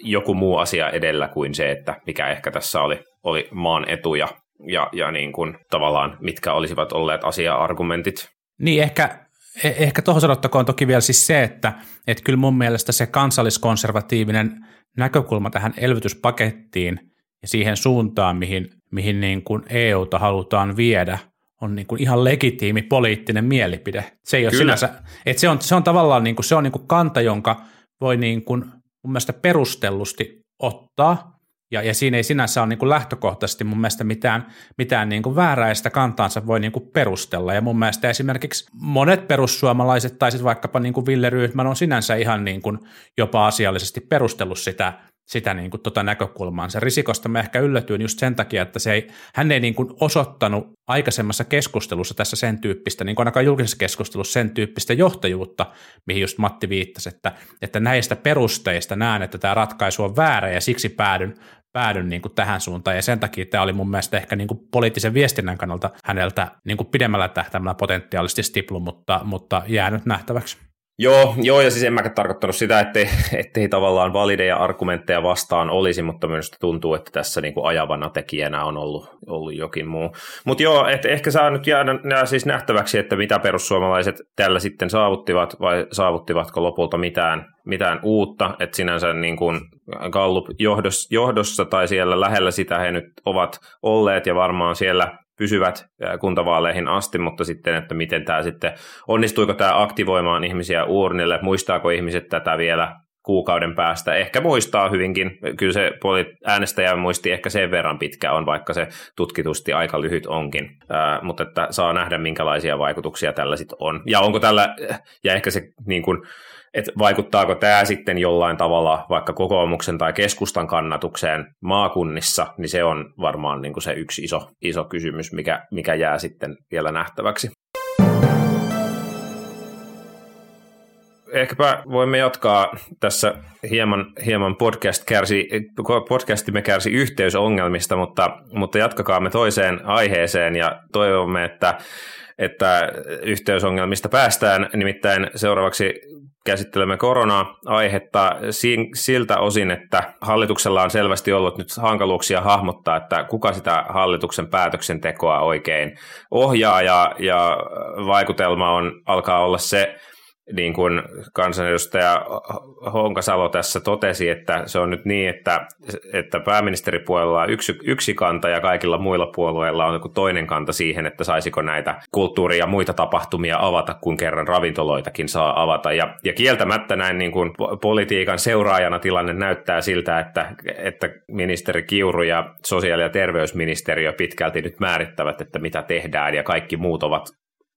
joku 0.03 0.33
muu 0.33 0.57
asia 0.57 0.89
edellä 0.89 1.27
kuin 1.27 1.55
se, 1.55 1.71
että 1.71 2.01
mikä 2.05 2.27
ehkä 2.27 2.51
tässä 2.51 2.81
oli, 2.81 2.99
oli 3.23 3.47
maan 3.51 3.89
etu 3.89 4.15
ja, 4.15 4.27
ja, 4.67 4.89
ja 4.93 5.11
niin 5.11 5.31
kuin, 5.31 5.57
tavallaan 5.69 6.17
mitkä 6.21 6.53
olisivat 6.53 6.91
olleet 6.91 7.23
asia-argumentit. 7.23 8.29
Niin 8.59 8.83
ehkä, 8.83 9.19
e- 9.63 9.75
ehkä 9.77 10.01
tuohon 10.01 10.21
sanottakoon 10.21 10.65
toki 10.65 10.87
vielä 10.87 11.01
siis 11.01 11.27
se, 11.27 11.43
että, 11.43 11.73
että 12.07 12.23
kyllä 12.23 12.37
mun 12.37 12.57
mielestä 12.57 12.91
se 12.91 13.07
kansalliskonservatiivinen 13.07 14.65
näkökulma 14.97 15.49
tähän 15.49 15.73
elvytyspakettiin 15.77 16.99
ja 17.41 17.47
siihen 17.47 17.77
suuntaan, 17.77 18.37
mihin, 18.37 18.69
mihin 18.91 19.21
niin 19.21 19.43
kuin 19.43 19.63
EUta 19.69 20.19
halutaan 20.19 20.77
viedä– 20.77 21.17
on 21.61 21.75
niin 21.75 21.87
kuin 21.87 22.01
ihan 22.01 22.23
legitiimi 22.23 22.81
poliittinen 22.81 23.45
mielipide. 23.45 24.11
Se 24.25 24.37
ei 24.37 24.45
ole 24.45 24.53
sinänsä, 24.53 24.89
että 25.25 25.41
se 25.41 25.49
on, 25.49 25.61
se 25.61 25.75
on 25.75 25.83
tavallaan 25.83 26.23
niin 26.23 26.35
kuin, 26.35 26.45
se 26.45 26.55
on 26.55 26.63
niin 26.63 26.71
kuin 26.71 26.87
kanta, 26.87 27.21
jonka 27.21 27.61
voi 28.01 28.17
niin 28.17 28.45
kuin 28.45 28.65
mun 29.03 29.11
mielestä 29.11 29.33
perustellusti 29.33 30.39
ottaa, 30.59 31.37
ja, 31.71 31.81
ja 31.81 31.93
siinä 31.93 32.17
ei 32.17 32.23
sinänsä 32.23 32.61
ole 32.61 32.69
niin 32.69 32.79
kuin 32.79 32.89
lähtökohtaisesti 32.89 33.63
mun 33.63 33.77
mielestä 33.77 34.03
mitään, 34.03 34.45
mitään 34.77 35.09
niin 35.09 35.23
kuin 35.23 35.35
vääräistä 35.35 35.89
kantaansa 35.89 36.47
voi 36.47 36.59
niin 36.59 36.71
kuin 36.71 36.89
perustella. 36.93 37.53
Ja 37.53 37.61
mun 37.61 37.79
mielestä 37.79 38.09
esimerkiksi 38.09 38.65
monet 38.73 39.27
perussuomalaiset 39.27 40.19
tai 40.19 40.31
sitten 40.31 40.45
vaikkapa 40.45 40.79
niin 40.79 40.93
kuin 40.93 41.05
Ville 41.05 41.29
Ryhmän 41.29 41.67
on 41.67 41.75
sinänsä 41.75 42.15
ihan 42.15 42.45
niin 42.45 42.61
kuin 42.61 42.79
jopa 43.17 43.47
asiallisesti 43.47 44.01
perustellut 44.01 44.59
sitä 44.59 44.93
sitä 45.27 45.53
niin 45.53 45.71
kuin, 45.71 45.81
tota 45.81 46.03
näkökulmaansa. 46.03 46.79
Risikosta 46.79 47.29
mä 47.29 47.39
ehkä 47.39 47.59
yllätyin 47.59 48.01
just 48.01 48.19
sen 48.19 48.35
takia, 48.35 48.61
että 48.61 48.79
se 48.79 48.93
ei, 48.93 49.07
hän 49.35 49.51
ei 49.51 49.59
niin 49.59 49.75
kuin 49.75 49.89
osoittanut 49.99 50.71
aikaisemmassa 50.87 51.43
keskustelussa 51.43 52.13
tässä 52.13 52.35
sen 52.35 52.61
tyyppistä, 52.61 53.03
niin 53.03 53.15
kuin 53.15 53.23
ainakaan 53.23 53.45
julkisessa 53.45 53.77
keskustelussa 53.77 54.33
sen 54.33 54.49
tyyppistä 54.49 54.93
johtajuutta, 54.93 55.65
mihin 56.05 56.21
just 56.21 56.37
Matti 56.37 56.69
viittasi, 56.69 57.09
että, 57.09 57.31
että 57.61 57.79
näistä 57.79 58.15
perusteista 58.15 58.95
näen, 58.95 59.21
että 59.21 59.37
tämä 59.37 59.53
ratkaisu 59.53 60.03
on 60.03 60.15
väärä 60.15 60.51
ja 60.51 60.61
siksi 60.61 60.89
päädyn, 60.89 61.35
päädy 61.73 62.03
niin 62.03 62.21
kuin 62.21 62.35
tähän 62.35 62.61
suuntaan, 62.61 62.95
ja 62.95 63.01
sen 63.01 63.19
takia 63.19 63.45
tämä 63.45 63.63
oli 63.63 63.73
mun 63.73 63.89
mielestä 63.89 64.17
ehkä 64.17 64.35
niin 64.35 64.47
kuin 64.47 64.59
poliittisen 64.71 65.13
viestinnän 65.13 65.57
kannalta 65.57 65.89
häneltä 66.03 66.51
niin 66.63 66.77
kuin 66.77 66.87
pidemmällä 66.87 67.27
tähtäimellä 67.27 67.73
potentiaalisesti 67.73 68.43
stiplu, 68.43 68.79
mutta, 68.79 69.21
mutta 69.23 69.63
jäänyt 69.67 70.05
nähtäväksi. 70.05 70.66
Joo, 70.99 71.35
joo, 71.41 71.61
ja 71.61 71.71
siis 71.71 71.83
en 71.83 71.93
mäkään 71.93 72.15
tarkoittanut 72.15 72.55
sitä, 72.55 72.79
ettei, 72.79 73.09
ettei 73.45 73.69
tavallaan 73.69 74.13
valideja 74.13 74.57
argumentteja 74.57 75.23
vastaan 75.23 75.69
olisi, 75.69 76.01
mutta 76.01 76.27
myös 76.27 76.51
tuntuu, 76.59 76.93
että 76.93 77.11
tässä 77.11 77.41
niin 77.41 77.53
kuin 77.53 77.65
ajavana 77.65 78.09
tekijänä 78.09 78.65
on 78.65 78.77
ollut, 78.77 79.09
ollut 79.27 79.55
jokin 79.55 79.87
muu. 79.87 80.15
Mutta 80.45 80.63
joo, 80.63 80.87
et 80.87 81.05
ehkä 81.05 81.31
saa 81.31 81.49
nyt 81.49 81.67
jäädä 81.67 81.91
jää 82.09 82.25
siis 82.25 82.45
nähtäväksi, 82.45 82.97
että 82.97 83.15
mitä 83.15 83.39
perussuomalaiset 83.39 84.15
tällä 84.35 84.59
sitten 84.59 84.89
saavuttivat, 84.89 85.55
vai 85.59 85.87
saavuttivatko 85.91 86.63
lopulta 86.63 86.97
mitään, 86.97 87.45
mitään 87.65 87.99
uutta, 88.03 88.55
että 88.59 88.75
sinänsä 88.75 89.13
niin 89.13 89.37
kuin 89.37 89.61
Gallup 90.09 90.45
johdossa, 90.59 91.07
johdossa 91.11 91.65
tai 91.65 91.87
siellä 91.87 92.19
lähellä 92.19 92.51
sitä 92.51 92.79
he 92.79 92.91
nyt 92.91 93.05
ovat 93.25 93.59
olleet, 93.81 94.25
ja 94.25 94.35
varmaan 94.35 94.75
siellä 94.75 95.17
pysyvät 95.37 95.85
kuntavaaleihin 96.19 96.87
asti, 96.87 97.17
mutta 97.17 97.43
sitten, 97.43 97.75
että 97.75 97.95
miten 97.95 98.25
tämä 98.25 98.43
sitten, 98.43 98.73
onnistuiko 99.07 99.53
tämä 99.53 99.81
aktivoimaan 99.81 100.43
ihmisiä 100.43 100.85
uurnille, 100.85 101.39
muistaako 101.41 101.89
ihmiset 101.89 102.29
tätä 102.29 102.57
vielä 102.57 103.06
kuukauden 103.27 103.75
päästä. 103.75 104.15
Ehkä 104.15 104.41
muistaa 104.41 104.89
hyvinkin, 104.89 105.31
kyllä 105.57 105.73
se 105.73 105.91
äänestäjä 106.45 106.95
muisti 106.95 107.31
ehkä 107.31 107.49
sen 107.49 107.71
verran 107.71 107.99
pitkä 107.99 108.31
on, 108.31 108.45
vaikka 108.45 108.73
se 108.73 108.87
tutkitusti 109.15 109.73
aika 109.73 110.01
lyhyt 110.01 110.25
onkin, 110.25 110.69
Ää, 110.89 111.19
mutta 111.21 111.43
että 111.43 111.67
saa 111.69 111.93
nähdä 111.93 112.17
minkälaisia 112.17 112.79
vaikutuksia 112.79 113.33
tällä 113.33 113.55
sitten 113.55 113.77
on. 113.79 114.01
Ja 114.05 114.19
onko 114.19 114.39
tällä, 114.39 114.75
ja 115.23 115.33
ehkä 115.33 115.51
se 115.51 115.61
niin 115.87 116.03
kuin, 116.03 116.21
että 116.73 116.91
vaikuttaako 116.97 117.55
tämä 117.55 117.85
sitten 117.85 118.17
jollain 118.17 118.57
tavalla 118.57 119.05
vaikka 119.09 119.33
kokoomuksen 119.33 119.97
tai 119.97 120.13
keskustan 120.13 120.67
kannatukseen 120.67 121.45
maakunnissa, 121.61 122.47
niin 122.57 122.69
se 122.69 122.83
on 122.83 123.13
varmaan 123.21 123.61
niin 123.61 123.73
kuin 123.73 123.83
se 123.83 123.93
yksi 123.93 124.23
iso, 124.23 124.49
iso 124.61 124.83
kysymys, 124.83 125.33
mikä, 125.33 125.67
mikä 125.71 125.95
jää 125.95 126.17
sitten 126.17 126.57
vielä 126.71 126.91
nähtäväksi. 126.91 127.49
Ehkäpä 131.41 131.83
voimme 131.91 132.17
jatkaa 132.17 132.73
tässä 132.99 133.35
hieman, 133.69 134.05
hieman 134.25 134.55
podcast 134.55 135.03
kärsi, 135.05 135.49
podcastimme 136.09 136.61
kärsi 136.61 136.91
yhteysongelmista, 136.91 137.95
mutta, 137.95 138.37
mutta 138.53 138.77
jatkakaamme 138.77 139.29
toiseen 139.29 139.85
aiheeseen 139.85 140.55
ja 140.55 140.81
toivomme, 140.91 141.43
että 141.43 141.77
että 142.37 142.91
yhteysongelmista 143.21 144.09
päästään. 144.09 144.69
Nimittäin 144.73 145.29
seuraavaksi 145.35 145.93
käsittelemme 146.45 146.97
korona-aihetta 146.97 148.35
siltä 148.95 149.37
osin, 149.39 149.71
että 149.71 150.13
hallituksella 150.21 150.83
on 150.83 150.91
selvästi 150.91 151.33
ollut 151.33 151.57
nyt 151.57 151.67
hankaluuksia 151.77 152.41
hahmottaa, 152.41 152.97
että 152.97 153.23
kuka 153.23 153.53
sitä 153.53 153.85
hallituksen 153.89 154.47
päätöksentekoa 154.47 155.39
oikein 155.39 155.97
ohjaa 156.31 156.81
ja, 156.81 157.15
ja 157.19 157.57
vaikutelma 158.07 158.71
on, 158.71 159.01
alkaa 159.05 159.45
olla 159.45 159.57
se, 159.57 159.95
niin 160.53 160.73
kuin 160.73 161.01
kansanedustaja 161.33 162.25
Honkasalo 162.93 163.49
tässä 163.49 163.79
totesi, 163.79 164.29
että 164.29 164.63
se 164.65 164.79
on 164.79 164.89
nyt 164.89 165.05
niin, 165.05 165.29
että, 165.29 165.67
että 166.13 166.39
pääministeripuolella 166.39 167.41
on 167.41 167.49
yksi, 167.49 167.77
yksi 167.83 168.13
kanta 168.13 168.49
ja 168.49 168.61
kaikilla 168.61 168.97
muilla 168.97 169.31
puolueilla 169.35 169.85
on 169.85 169.93
joku 169.93 170.09
toinen 170.09 170.47
kanta 170.47 170.73
siihen, 170.73 171.05
että 171.05 171.23
saisiko 171.23 171.61
näitä 171.61 172.01
kulttuuri- 172.11 172.57
ja 172.57 172.67
muita 172.67 172.93
tapahtumia 172.93 173.57
avata, 173.59 173.93
kun 173.93 174.17
kerran 174.17 174.47
ravintoloitakin 174.47 175.29
saa 175.29 175.61
avata. 175.61 175.93
Ja, 175.93 176.15
ja 176.23 176.33
kieltämättä 176.33 176.95
näin 176.95 177.17
niin 177.17 177.31
kuin 177.31 177.51
politiikan 177.81 178.39
seuraajana 178.39 178.99
tilanne 178.99 179.33
näyttää 179.33 179.81
siltä, 179.81 180.19
että, 180.19 180.55
että 180.77 181.09
ministeri 181.31 181.83
Kiuru 181.83 182.23
ja 182.23 182.53
sosiaali- 182.65 183.03
ja 183.03 183.09
terveysministeriö 183.09 184.13
pitkälti 184.13 184.61
nyt 184.61 184.79
määrittävät, 184.79 185.41
että 185.41 185.59
mitä 185.59 185.81
tehdään 185.81 186.33
ja 186.33 186.43
kaikki 186.43 186.77
muut 186.77 187.03
ovat 187.03 187.29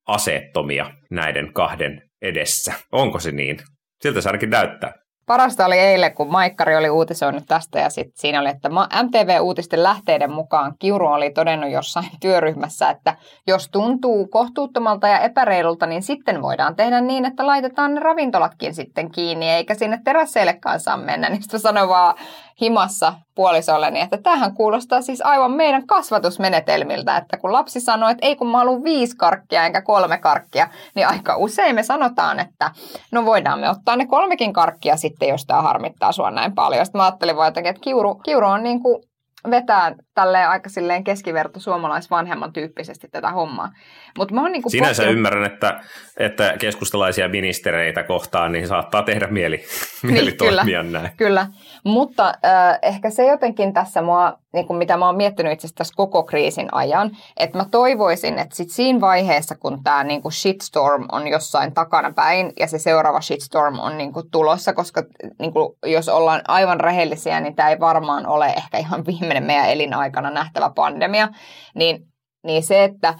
aseettomia 0.09 0.87
näiden 1.11 1.53
kahden 1.53 2.10
edessä. 2.23 2.75
Onko 2.93 3.21
se 3.21 3.33
niin? 3.33 3.59
Siltä 4.00 4.21
se 4.21 4.29
ainakin 4.29 4.50
näyttää. 4.50 4.95
Parasta 5.31 5.67
oli 5.67 5.79
eilen, 5.79 6.15
kun 6.15 6.33
Maikkari 6.33 6.77
oli 6.77 6.91
uutisoinut 6.91 7.45
tästä 7.49 7.79
ja 7.79 7.91
sitten 7.91 8.13
siinä 8.17 8.41
oli, 8.41 8.49
että 8.49 8.69
MTV-uutisten 9.03 9.83
lähteiden 9.83 10.33
mukaan 10.33 10.75
Kiuru 10.79 11.07
oli 11.07 11.31
todennut 11.31 11.71
jossain 11.71 12.07
työryhmässä, 12.23 12.91
että 12.91 13.17
jos 13.47 13.69
tuntuu 13.69 14.27
kohtuuttomalta 14.27 15.09
ja 15.09 15.19
epäreilulta, 15.19 15.87
niin 15.87 16.03
sitten 16.03 16.43
voidaan 16.43 16.77
tehdä 16.77 17.01
niin, 17.01 17.25
että 17.25 17.47
laitetaan 17.47 17.95
ne 17.95 18.01
ravintolatkin 18.01 18.75
sitten 18.75 19.11
kiinni, 19.11 19.51
eikä 19.51 19.75
sinne 19.75 20.01
terasseillekaan 20.05 20.81
saa 20.81 20.97
mennä. 20.97 21.29
Niin 21.29 21.43
sitten 21.43 21.61
sanoi 21.61 21.89
vaan 21.89 22.15
himassa 22.61 23.13
puolisolleni, 23.35 24.01
että 24.01 24.19
tähän 24.19 24.55
kuulostaa 24.55 25.03
siis 25.03 25.23
aivan 25.23 25.53
meidän 25.53 25.87
kasvatusmenetelmiltä, 25.87 27.17
että 27.17 27.37
kun 27.37 27.53
lapsi 27.53 27.81
sanoo, 27.81 28.09
että 28.09 28.27
ei 28.27 28.37
kun 28.37 28.51
mä 28.51 28.59
haluan 28.59 28.85
viisi 28.85 29.17
karkkia 29.17 29.67
enkä 29.67 29.83
kolme 29.83 30.19
karkkia, 30.19 30.69
niin 30.95 31.09
aika 31.09 31.37
usein 31.37 31.75
me 31.75 31.83
sanotaan, 31.83 32.41
että 32.41 32.71
no 33.13 33.25
voidaan 33.25 33.61
me 33.61 33.71
ottaa 33.71 33.97
ne 33.97 34.07
kolmekin 34.07 34.53
karkkia 34.53 34.97
sitten, 34.97 35.20
jos 35.29 35.47
tämä 35.47 35.62
harmittaa 35.62 36.12
sua 36.12 36.31
näin 36.31 36.55
paljon. 36.55 36.87
Sitten 36.87 36.99
mä 36.99 37.05
ajattelin 37.05 37.37
vaan 37.37 37.49
jotenkin, 37.49 37.71
että 37.71 37.81
kiuru, 37.81 38.15
kiuru 38.15 38.47
on 38.47 38.62
niin 38.62 38.83
kuin 38.83 39.03
vetää 39.50 39.94
tälleen 40.14 40.49
aika 40.49 40.68
silleen 40.68 41.04
keskiverto 41.04 41.61
suomalaisvanhemman 41.61 42.52
tyyppisesti 42.52 43.09
tätä 43.09 43.30
hommaa. 43.30 43.73
Mut 44.18 44.32
mä 44.32 44.42
oon 44.42 44.52
niinku 44.52 44.70
Sinänsä 44.70 45.02
pohtinut... 45.02 45.16
ymmärrän, 45.16 45.44
että, 45.52 45.80
että 46.16 46.54
keskustalaisia 46.59 47.28
ministereitä 47.28 48.02
kohtaan 48.02 48.52
niin 48.52 48.68
saattaa 48.68 49.02
tehdä 49.02 49.26
mieli, 49.26 49.64
mieli 50.02 50.26
niin, 50.26 50.37
toimia 50.37 50.82
kyllä, 50.82 50.99
näin. 50.99 51.11
Kyllä, 51.16 51.47
mutta 51.85 52.28
äh, 52.28 52.78
ehkä 52.82 53.11
se 53.11 53.26
jotenkin 53.26 53.73
tässä 53.73 54.02
mua, 54.02 54.38
niin 54.52 54.66
kuin 54.66 54.76
mitä 54.76 54.97
mä 54.97 55.06
oon 55.06 55.16
miettinyt 55.16 55.52
itse 55.52 55.66
asiassa 55.66 55.94
koko 55.97 56.23
kriisin 56.23 56.68
ajan, 56.73 57.11
että 57.37 57.59
mä 57.59 57.64
toivoisin, 57.70 58.38
että 58.38 58.56
sit 58.56 58.70
siinä 58.70 59.00
vaiheessa, 59.00 59.54
kun 59.54 59.82
tämä 59.85 60.04
niin 60.04 60.23
kuin 60.23 60.32
shitstorm 60.32 61.06
on 61.12 61.28
jossain 61.28 61.75
takana 61.75 62.12
päin 62.12 62.52
ja 62.61 62.66
se 62.66 62.78
seuraava 62.78 63.20
shitstorm 63.20 63.78
on 63.78 63.99
niin 63.99 64.12
kuin 64.12 64.30
tulossa, 64.30 64.73
koska 64.73 65.02
niin 65.38 65.52
kuin, 65.52 65.76
jos 65.87 66.09
ollaan 66.09 66.42
aivan 66.49 66.80
rehellisiä, 66.80 67.40
niin 67.40 67.56
tämä 67.56 67.70
ei 67.70 67.80
varmaan 67.80 68.26
ole 68.26 68.47
ehkä 68.47 68.78
ihan 68.78 69.06
viimeinen 69.31 69.47
meidän 69.47 69.71
elinaikana 69.71 70.31
nähtävä 70.31 70.71
pandemia, 70.75 71.29
niin, 71.75 72.07
niin 72.45 72.63
se, 72.63 72.85
että 72.85 73.15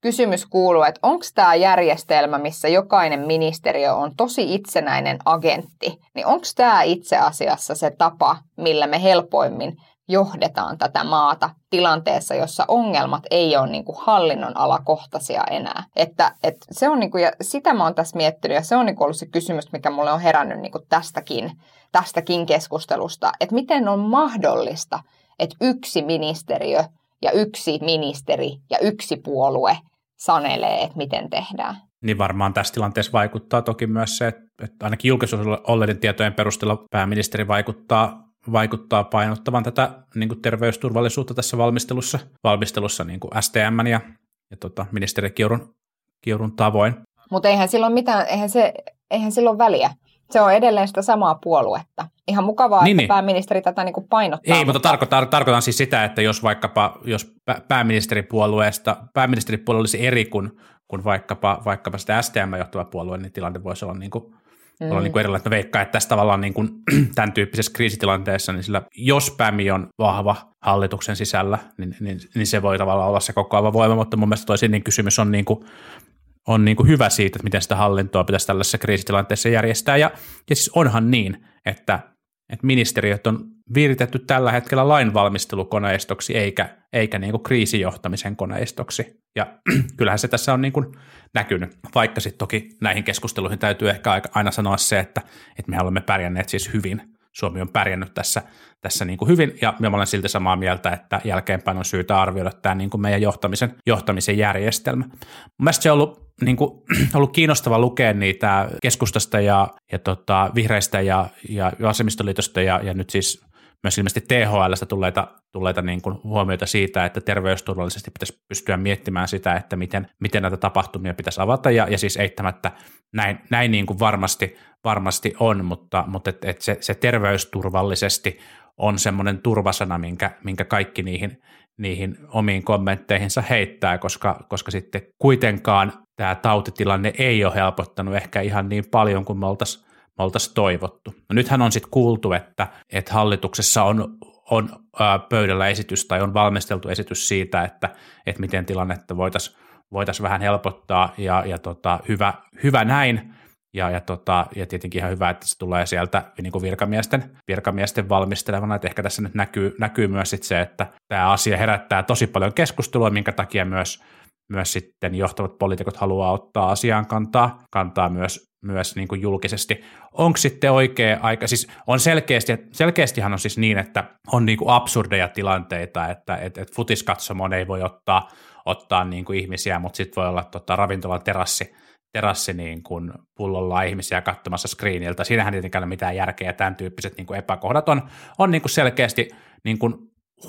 kysymys 0.00 0.46
kuuluu, 0.46 0.82
että 0.82 1.00
onko 1.02 1.24
tämä 1.34 1.54
järjestelmä, 1.54 2.38
missä 2.38 2.68
jokainen 2.68 3.20
ministeriö 3.20 3.94
on 3.94 4.16
tosi 4.16 4.54
itsenäinen 4.54 5.18
agentti, 5.24 5.98
niin 6.14 6.26
onko 6.26 6.46
tämä 6.56 6.82
itse 6.82 7.18
asiassa 7.18 7.74
se 7.74 7.90
tapa, 7.98 8.36
millä 8.56 8.86
me 8.86 9.02
helpoimmin 9.02 9.76
johdetaan 10.08 10.78
tätä 10.78 11.04
maata 11.04 11.50
tilanteessa, 11.70 12.34
jossa 12.34 12.64
ongelmat 12.68 13.22
ei 13.30 13.56
ole 13.56 13.66
niin 13.66 13.84
kuin 13.84 13.98
hallinnon 14.00 14.56
alakohtaisia 14.56 15.44
enää. 15.50 15.84
Että, 15.96 16.34
että 16.42 16.66
se 16.70 16.88
on 16.88 17.00
niin 17.00 17.10
kuin, 17.10 17.22
ja 17.22 17.32
sitä 17.40 17.74
mä 17.74 17.84
oon 17.84 17.94
tässä 17.94 18.16
miettinyt, 18.16 18.54
ja 18.54 18.62
se 18.62 18.76
on 18.76 18.86
niin 18.86 18.96
kuin 18.96 19.04
ollut 19.04 19.16
se 19.16 19.26
kysymys, 19.26 19.72
mikä 19.72 19.90
mulle 19.90 20.12
on 20.12 20.20
herännyt 20.20 20.60
niin 20.60 20.72
kuin 20.72 20.84
tästäkin, 20.88 21.50
tästäkin 21.92 22.46
keskustelusta, 22.46 23.32
että 23.40 23.54
miten 23.54 23.88
on 23.88 23.98
mahdollista, 23.98 25.00
että 25.38 25.56
yksi 25.60 26.02
ministeriö 26.02 26.84
ja 27.22 27.30
yksi 27.30 27.78
ministeri 27.82 28.56
ja 28.70 28.78
yksi 28.78 29.16
puolue 29.16 29.78
sanelee, 30.16 30.82
että 30.82 30.96
miten 30.96 31.30
tehdään. 31.30 31.76
Niin 32.02 32.18
varmaan 32.18 32.54
tässä 32.54 32.74
tilanteessa 32.74 33.12
vaikuttaa 33.12 33.62
toki 33.62 33.86
myös 33.86 34.18
se, 34.18 34.26
että, 34.26 34.46
ainakin 34.82 35.08
julkisuudessa 35.08 35.62
olleiden 35.66 35.98
tietojen 35.98 36.34
perusteella 36.34 36.84
pääministeri 36.90 37.48
vaikuttaa, 37.48 38.28
vaikuttaa 38.52 39.04
painottavan 39.04 39.62
tätä 39.62 39.90
niin 40.14 40.28
kuin 40.28 40.42
terveysturvallisuutta 40.42 41.34
tässä 41.34 41.58
valmistelussa, 41.58 42.18
valmistelussa 42.44 43.04
niin 43.04 43.20
kuin 43.20 43.30
STM 43.40 43.86
ja, 43.90 44.00
ja 44.50 44.56
tota, 44.60 44.86
ministeri 44.92 45.30
Kiurun, 45.30 45.74
Kiurun 46.20 46.56
tavoin. 46.56 46.94
Mutta 47.30 47.48
eihän 47.48 47.68
silloin 47.68 47.92
mitään, 47.92 48.26
eihän, 48.26 48.48
se, 48.48 48.74
eihän 49.10 49.32
silloin 49.32 49.58
väliä. 49.58 49.90
Se 50.30 50.40
on 50.40 50.52
edelleen 50.52 50.88
sitä 50.88 51.02
samaa 51.02 51.34
puoluetta. 51.34 52.08
Ihan 52.28 52.44
mukavaa, 52.44 52.84
niin, 52.84 52.94
että 52.94 53.02
niin. 53.02 53.08
pääministeri 53.08 53.62
tätä 53.62 53.84
niin 53.84 53.92
kuin 53.92 54.08
painottaa. 54.08 54.56
Ei, 54.56 54.64
mutta, 54.64 54.72
mutta 54.72 54.88
tarkoitan, 54.88 55.28
tarkoitan 55.28 55.62
siis 55.62 55.76
sitä, 55.76 56.04
että 56.04 56.22
jos 56.22 56.42
vaikkapa 56.42 56.98
jos 57.04 57.34
pääministeripuolueesta, 57.68 58.96
pääministeripuolue 59.14 59.80
olisi 59.80 60.06
eri 60.06 60.24
kuin, 60.24 60.50
kuin 60.88 61.04
vaikkapa, 61.04 61.62
vaikkapa 61.64 61.98
sitä 61.98 62.22
STM-johtava 62.22 62.84
puolue, 62.84 63.18
niin 63.18 63.32
tilanne 63.32 63.64
voisi 63.64 63.84
olla 63.84 63.94
niin 63.94 64.10
kuin, 64.10 64.24
mm. 64.80 64.90
olla 64.90 65.00
niin 65.00 65.12
kuin 65.12 65.20
erilainen. 65.20 65.50
Veikkaa, 65.50 65.82
että 65.82 65.92
tässä 65.92 66.08
tavallaan 66.08 66.40
niin 66.40 66.54
kuin, 66.54 66.68
tämän 67.14 67.32
tyyppisessä 67.32 67.72
kriisitilanteessa, 67.72 68.52
niin 68.52 68.62
sillä, 68.62 68.82
jos 68.96 69.30
päämi 69.30 69.70
on 69.70 69.88
vahva 69.98 70.36
hallituksen 70.62 71.16
sisällä, 71.16 71.58
niin, 71.78 71.96
niin, 72.00 72.20
niin 72.34 72.46
se 72.46 72.62
voi 72.62 72.78
tavallaan 72.78 73.08
olla 73.08 73.20
se 73.20 73.32
kokoava 73.32 73.72
voima, 73.72 73.94
mutta 73.94 74.16
mun 74.16 74.28
mielestä 74.28 74.46
toisin 74.46 74.70
niin 74.70 74.84
kysymys 74.84 75.18
on 75.18 75.32
niin 75.32 75.44
kuin, 75.44 75.64
on 76.46 76.64
niin 76.64 76.76
kuin 76.76 76.88
hyvä 76.88 77.08
siitä, 77.08 77.36
että 77.36 77.44
miten 77.44 77.62
sitä 77.62 77.76
hallintoa 77.76 78.24
pitäisi 78.24 78.46
tällaisessa 78.46 78.78
kriisitilanteessa 78.78 79.48
järjestää. 79.48 79.96
Ja, 79.96 80.10
ja 80.50 80.56
siis 80.56 80.70
onhan 80.74 81.10
niin, 81.10 81.46
että, 81.66 82.00
että 82.52 82.66
ministeriöt 82.66 83.26
on 83.26 83.44
viritetty 83.74 84.18
tällä 84.18 84.52
hetkellä 84.52 84.88
lainvalmistelukoneistoksi 84.88 86.36
eikä, 86.36 86.76
eikä 86.92 87.18
niin 87.18 87.30
kuin 87.30 87.42
kriisijohtamisen 87.42 88.36
koneistoksi. 88.36 89.22
Ja 89.36 89.46
kyllähän 89.96 90.18
se 90.18 90.28
tässä 90.28 90.52
on 90.52 90.60
niin 90.60 90.72
kuin 90.72 90.86
näkynyt, 91.34 91.78
vaikka 91.94 92.20
sitten 92.20 92.38
toki 92.38 92.68
näihin 92.80 93.04
keskusteluihin 93.04 93.58
täytyy 93.58 93.90
ehkä 93.90 94.22
aina 94.34 94.50
sanoa 94.50 94.76
se, 94.76 94.98
että, 94.98 95.22
että 95.58 95.70
me 95.70 95.80
olemme 95.80 96.00
pärjänneet 96.00 96.48
siis 96.48 96.72
hyvin 96.72 97.15
Suomi 97.36 97.60
on 97.60 97.68
pärjännyt 97.68 98.14
tässä, 98.14 98.42
tässä 98.80 99.04
niin 99.04 99.18
kuin 99.18 99.28
hyvin, 99.28 99.58
ja 99.62 99.74
mä 99.78 99.88
olen 99.88 100.06
silti 100.06 100.28
samaa 100.28 100.56
mieltä, 100.56 100.90
että 100.90 101.20
jälkeenpäin 101.24 101.78
on 101.78 101.84
syytä 101.84 102.20
arvioida 102.20 102.50
tämä 102.62 102.74
niin 102.74 102.90
kuin 102.90 103.00
meidän 103.00 103.22
johtamisen, 103.22 103.74
johtamisen 103.86 104.38
järjestelmä. 104.38 105.04
Mielestäni 105.58 105.82
se 105.82 105.90
on 105.90 105.94
ollut, 105.94 106.26
niin 106.40 106.56
kuin, 106.56 106.82
ollut 107.14 107.32
kiinnostava 107.32 107.78
lukea 107.78 108.12
niitä 108.12 108.68
keskustasta 108.82 109.40
ja, 109.40 109.68
ja 109.92 109.98
tota, 109.98 110.50
vihreistä 110.54 111.00
ja, 111.00 111.28
ja 111.48 111.72
vasemmistoliitosta 111.82 112.62
ja, 112.62 112.80
ja 112.82 112.94
nyt 112.94 113.10
siis 113.10 113.45
myös 113.86 113.98
ilmeisesti 113.98 114.20
THLstä 114.20 114.86
tulleita, 114.86 115.28
tulleita 115.52 115.82
niin 115.82 116.02
kuin 116.02 116.18
huomioita 116.24 116.66
siitä, 116.66 117.04
että 117.04 117.20
terveysturvallisesti 117.20 118.10
pitäisi 118.10 118.42
pystyä 118.48 118.76
miettimään 118.76 119.28
sitä, 119.28 119.54
että 119.54 119.76
miten, 119.76 120.08
miten 120.20 120.42
näitä 120.42 120.56
tapahtumia 120.56 121.14
pitäisi 121.14 121.40
avata, 121.40 121.70
ja, 121.70 121.86
ja 121.90 121.98
siis 121.98 122.16
eittämättä 122.16 122.72
näin, 123.12 123.38
näin 123.50 123.70
niin 123.70 123.86
kuin 123.86 123.98
varmasti, 123.98 124.56
varmasti 124.84 125.34
on, 125.40 125.64
mutta, 125.64 126.04
mutta 126.06 126.30
et, 126.30 126.44
et 126.44 126.60
se, 126.60 126.76
se 126.80 126.94
terveysturvallisesti 126.94 128.38
on 128.76 128.98
semmoinen 128.98 129.38
turvasana, 129.42 129.98
minkä, 129.98 130.30
minkä 130.44 130.64
kaikki 130.64 131.02
niihin, 131.02 131.42
niihin 131.78 132.18
omiin 132.28 132.64
kommentteihinsa 132.64 133.42
heittää, 133.42 133.98
koska, 133.98 134.46
koska 134.48 134.70
sitten 134.70 135.02
kuitenkaan 135.18 135.92
tämä 136.16 136.34
tautitilanne 136.34 137.12
ei 137.18 137.44
ole 137.44 137.54
helpottanut 137.54 138.16
ehkä 138.16 138.40
ihan 138.40 138.68
niin 138.68 138.84
paljon 138.90 139.24
kuin 139.24 139.38
me 139.38 139.46
oltaisiin 139.46 139.85
me 140.18 140.24
oltaisiin 140.24 140.54
toivottu. 140.54 141.10
No 141.10 141.34
nythän 141.34 141.62
on 141.62 141.72
sitten 141.72 141.90
kuultu, 141.90 142.32
että, 142.32 142.66
että 142.92 143.12
hallituksessa 143.12 143.82
on, 143.82 144.18
on 144.50 144.68
pöydällä 145.28 145.68
esitys 145.68 146.04
tai 146.04 146.22
on 146.22 146.34
valmisteltu 146.34 146.88
esitys 146.88 147.28
siitä, 147.28 147.62
että, 147.62 147.88
että 148.26 148.40
miten 148.40 148.66
tilannetta 148.66 149.16
voitaisiin 149.16 149.56
voitais 149.92 150.22
vähän 150.22 150.40
helpottaa 150.40 151.14
ja, 151.18 151.44
ja 151.46 151.58
tota, 151.58 152.00
hyvä, 152.08 152.34
hyvä 152.62 152.84
näin. 152.84 153.32
Ja, 153.74 153.90
ja, 153.90 154.00
tota, 154.00 154.46
ja 154.56 154.66
tietenkin 154.66 154.98
ihan 154.98 155.10
hyvä, 155.10 155.30
että 155.30 155.46
se 155.46 155.58
tulee 155.58 155.86
sieltä 155.86 156.22
niin 156.42 156.52
kuin 156.52 156.62
virkamiesten, 156.62 157.30
virkamiesten 157.48 158.08
valmistelevana, 158.08 158.74
että 158.74 158.88
ehkä 158.88 159.02
tässä 159.02 159.22
nyt 159.22 159.34
näkyy, 159.34 159.74
näkyy 159.80 160.08
myös 160.08 160.30
sit 160.30 160.42
se, 160.42 160.60
että 160.60 160.86
tämä 161.08 161.30
asia 161.30 161.56
herättää 161.56 162.02
tosi 162.02 162.26
paljon 162.26 162.52
keskustelua, 162.52 163.10
minkä 163.10 163.32
takia 163.32 163.64
myös, 163.64 164.02
myös 164.48 164.72
sitten 164.72 165.14
johtavat 165.14 165.58
poliitikot 165.58 165.96
haluaa 165.96 166.32
ottaa 166.32 166.70
asiaan 166.70 167.06
kantaa, 167.06 167.62
kantaa 167.70 168.08
myös, 168.08 168.50
myös 168.62 168.96
niin 168.96 169.08
kuin 169.08 169.20
julkisesti. 169.20 169.84
Onko 170.12 170.36
sitten 170.36 170.72
oikea 170.72 171.18
aika, 171.22 171.46
siis 171.46 171.66
on 171.86 172.00
selkeästi, 172.00 172.52
selkeästihan 172.72 173.32
on 173.32 173.38
siis 173.38 173.58
niin, 173.58 173.78
että 173.78 174.04
on 174.32 174.46
niin 174.46 174.58
kuin 174.58 174.70
absurdeja 174.70 175.28
tilanteita, 175.28 176.08
että 176.08 176.36
et, 176.36 176.58
et 176.58 176.74
futiskatsomoon 176.74 177.52
ei 177.52 177.66
voi 177.68 177.82
ottaa, 177.82 178.28
ottaa 178.66 179.04
niin 179.04 179.24
kuin 179.24 179.38
ihmisiä, 179.38 179.78
mutta 179.78 179.96
sitten 179.96 180.22
voi 180.22 180.28
olla 180.28 180.44
tota, 180.44 180.76
ravintolan 180.76 181.22
terassi, 181.22 181.74
terassi 182.12 182.52
niin 182.52 182.82
kuin 182.82 183.12
pullolla 183.36 183.82
ihmisiä 183.82 184.20
katsomassa 184.20 184.68
screeniltä. 184.68 185.24
Siinähän 185.24 185.52
tietenkään 185.52 185.84
ole 185.84 185.88
mitään 185.88 186.16
järkeä, 186.16 186.52
tämän 186.52 186.76
tyyppiset 186.76 187.16
niin 187.16 187.26
kuin 187.26 187.38
epäkohdat 187.38 187.88
on, 187.88 188.02
on 188.38 188.50
niin 188.50 188.62
kuin 188.62 188.70
selkeästi 188.70 189.28
niin 189.64 189.78
kuin 189.78 189.94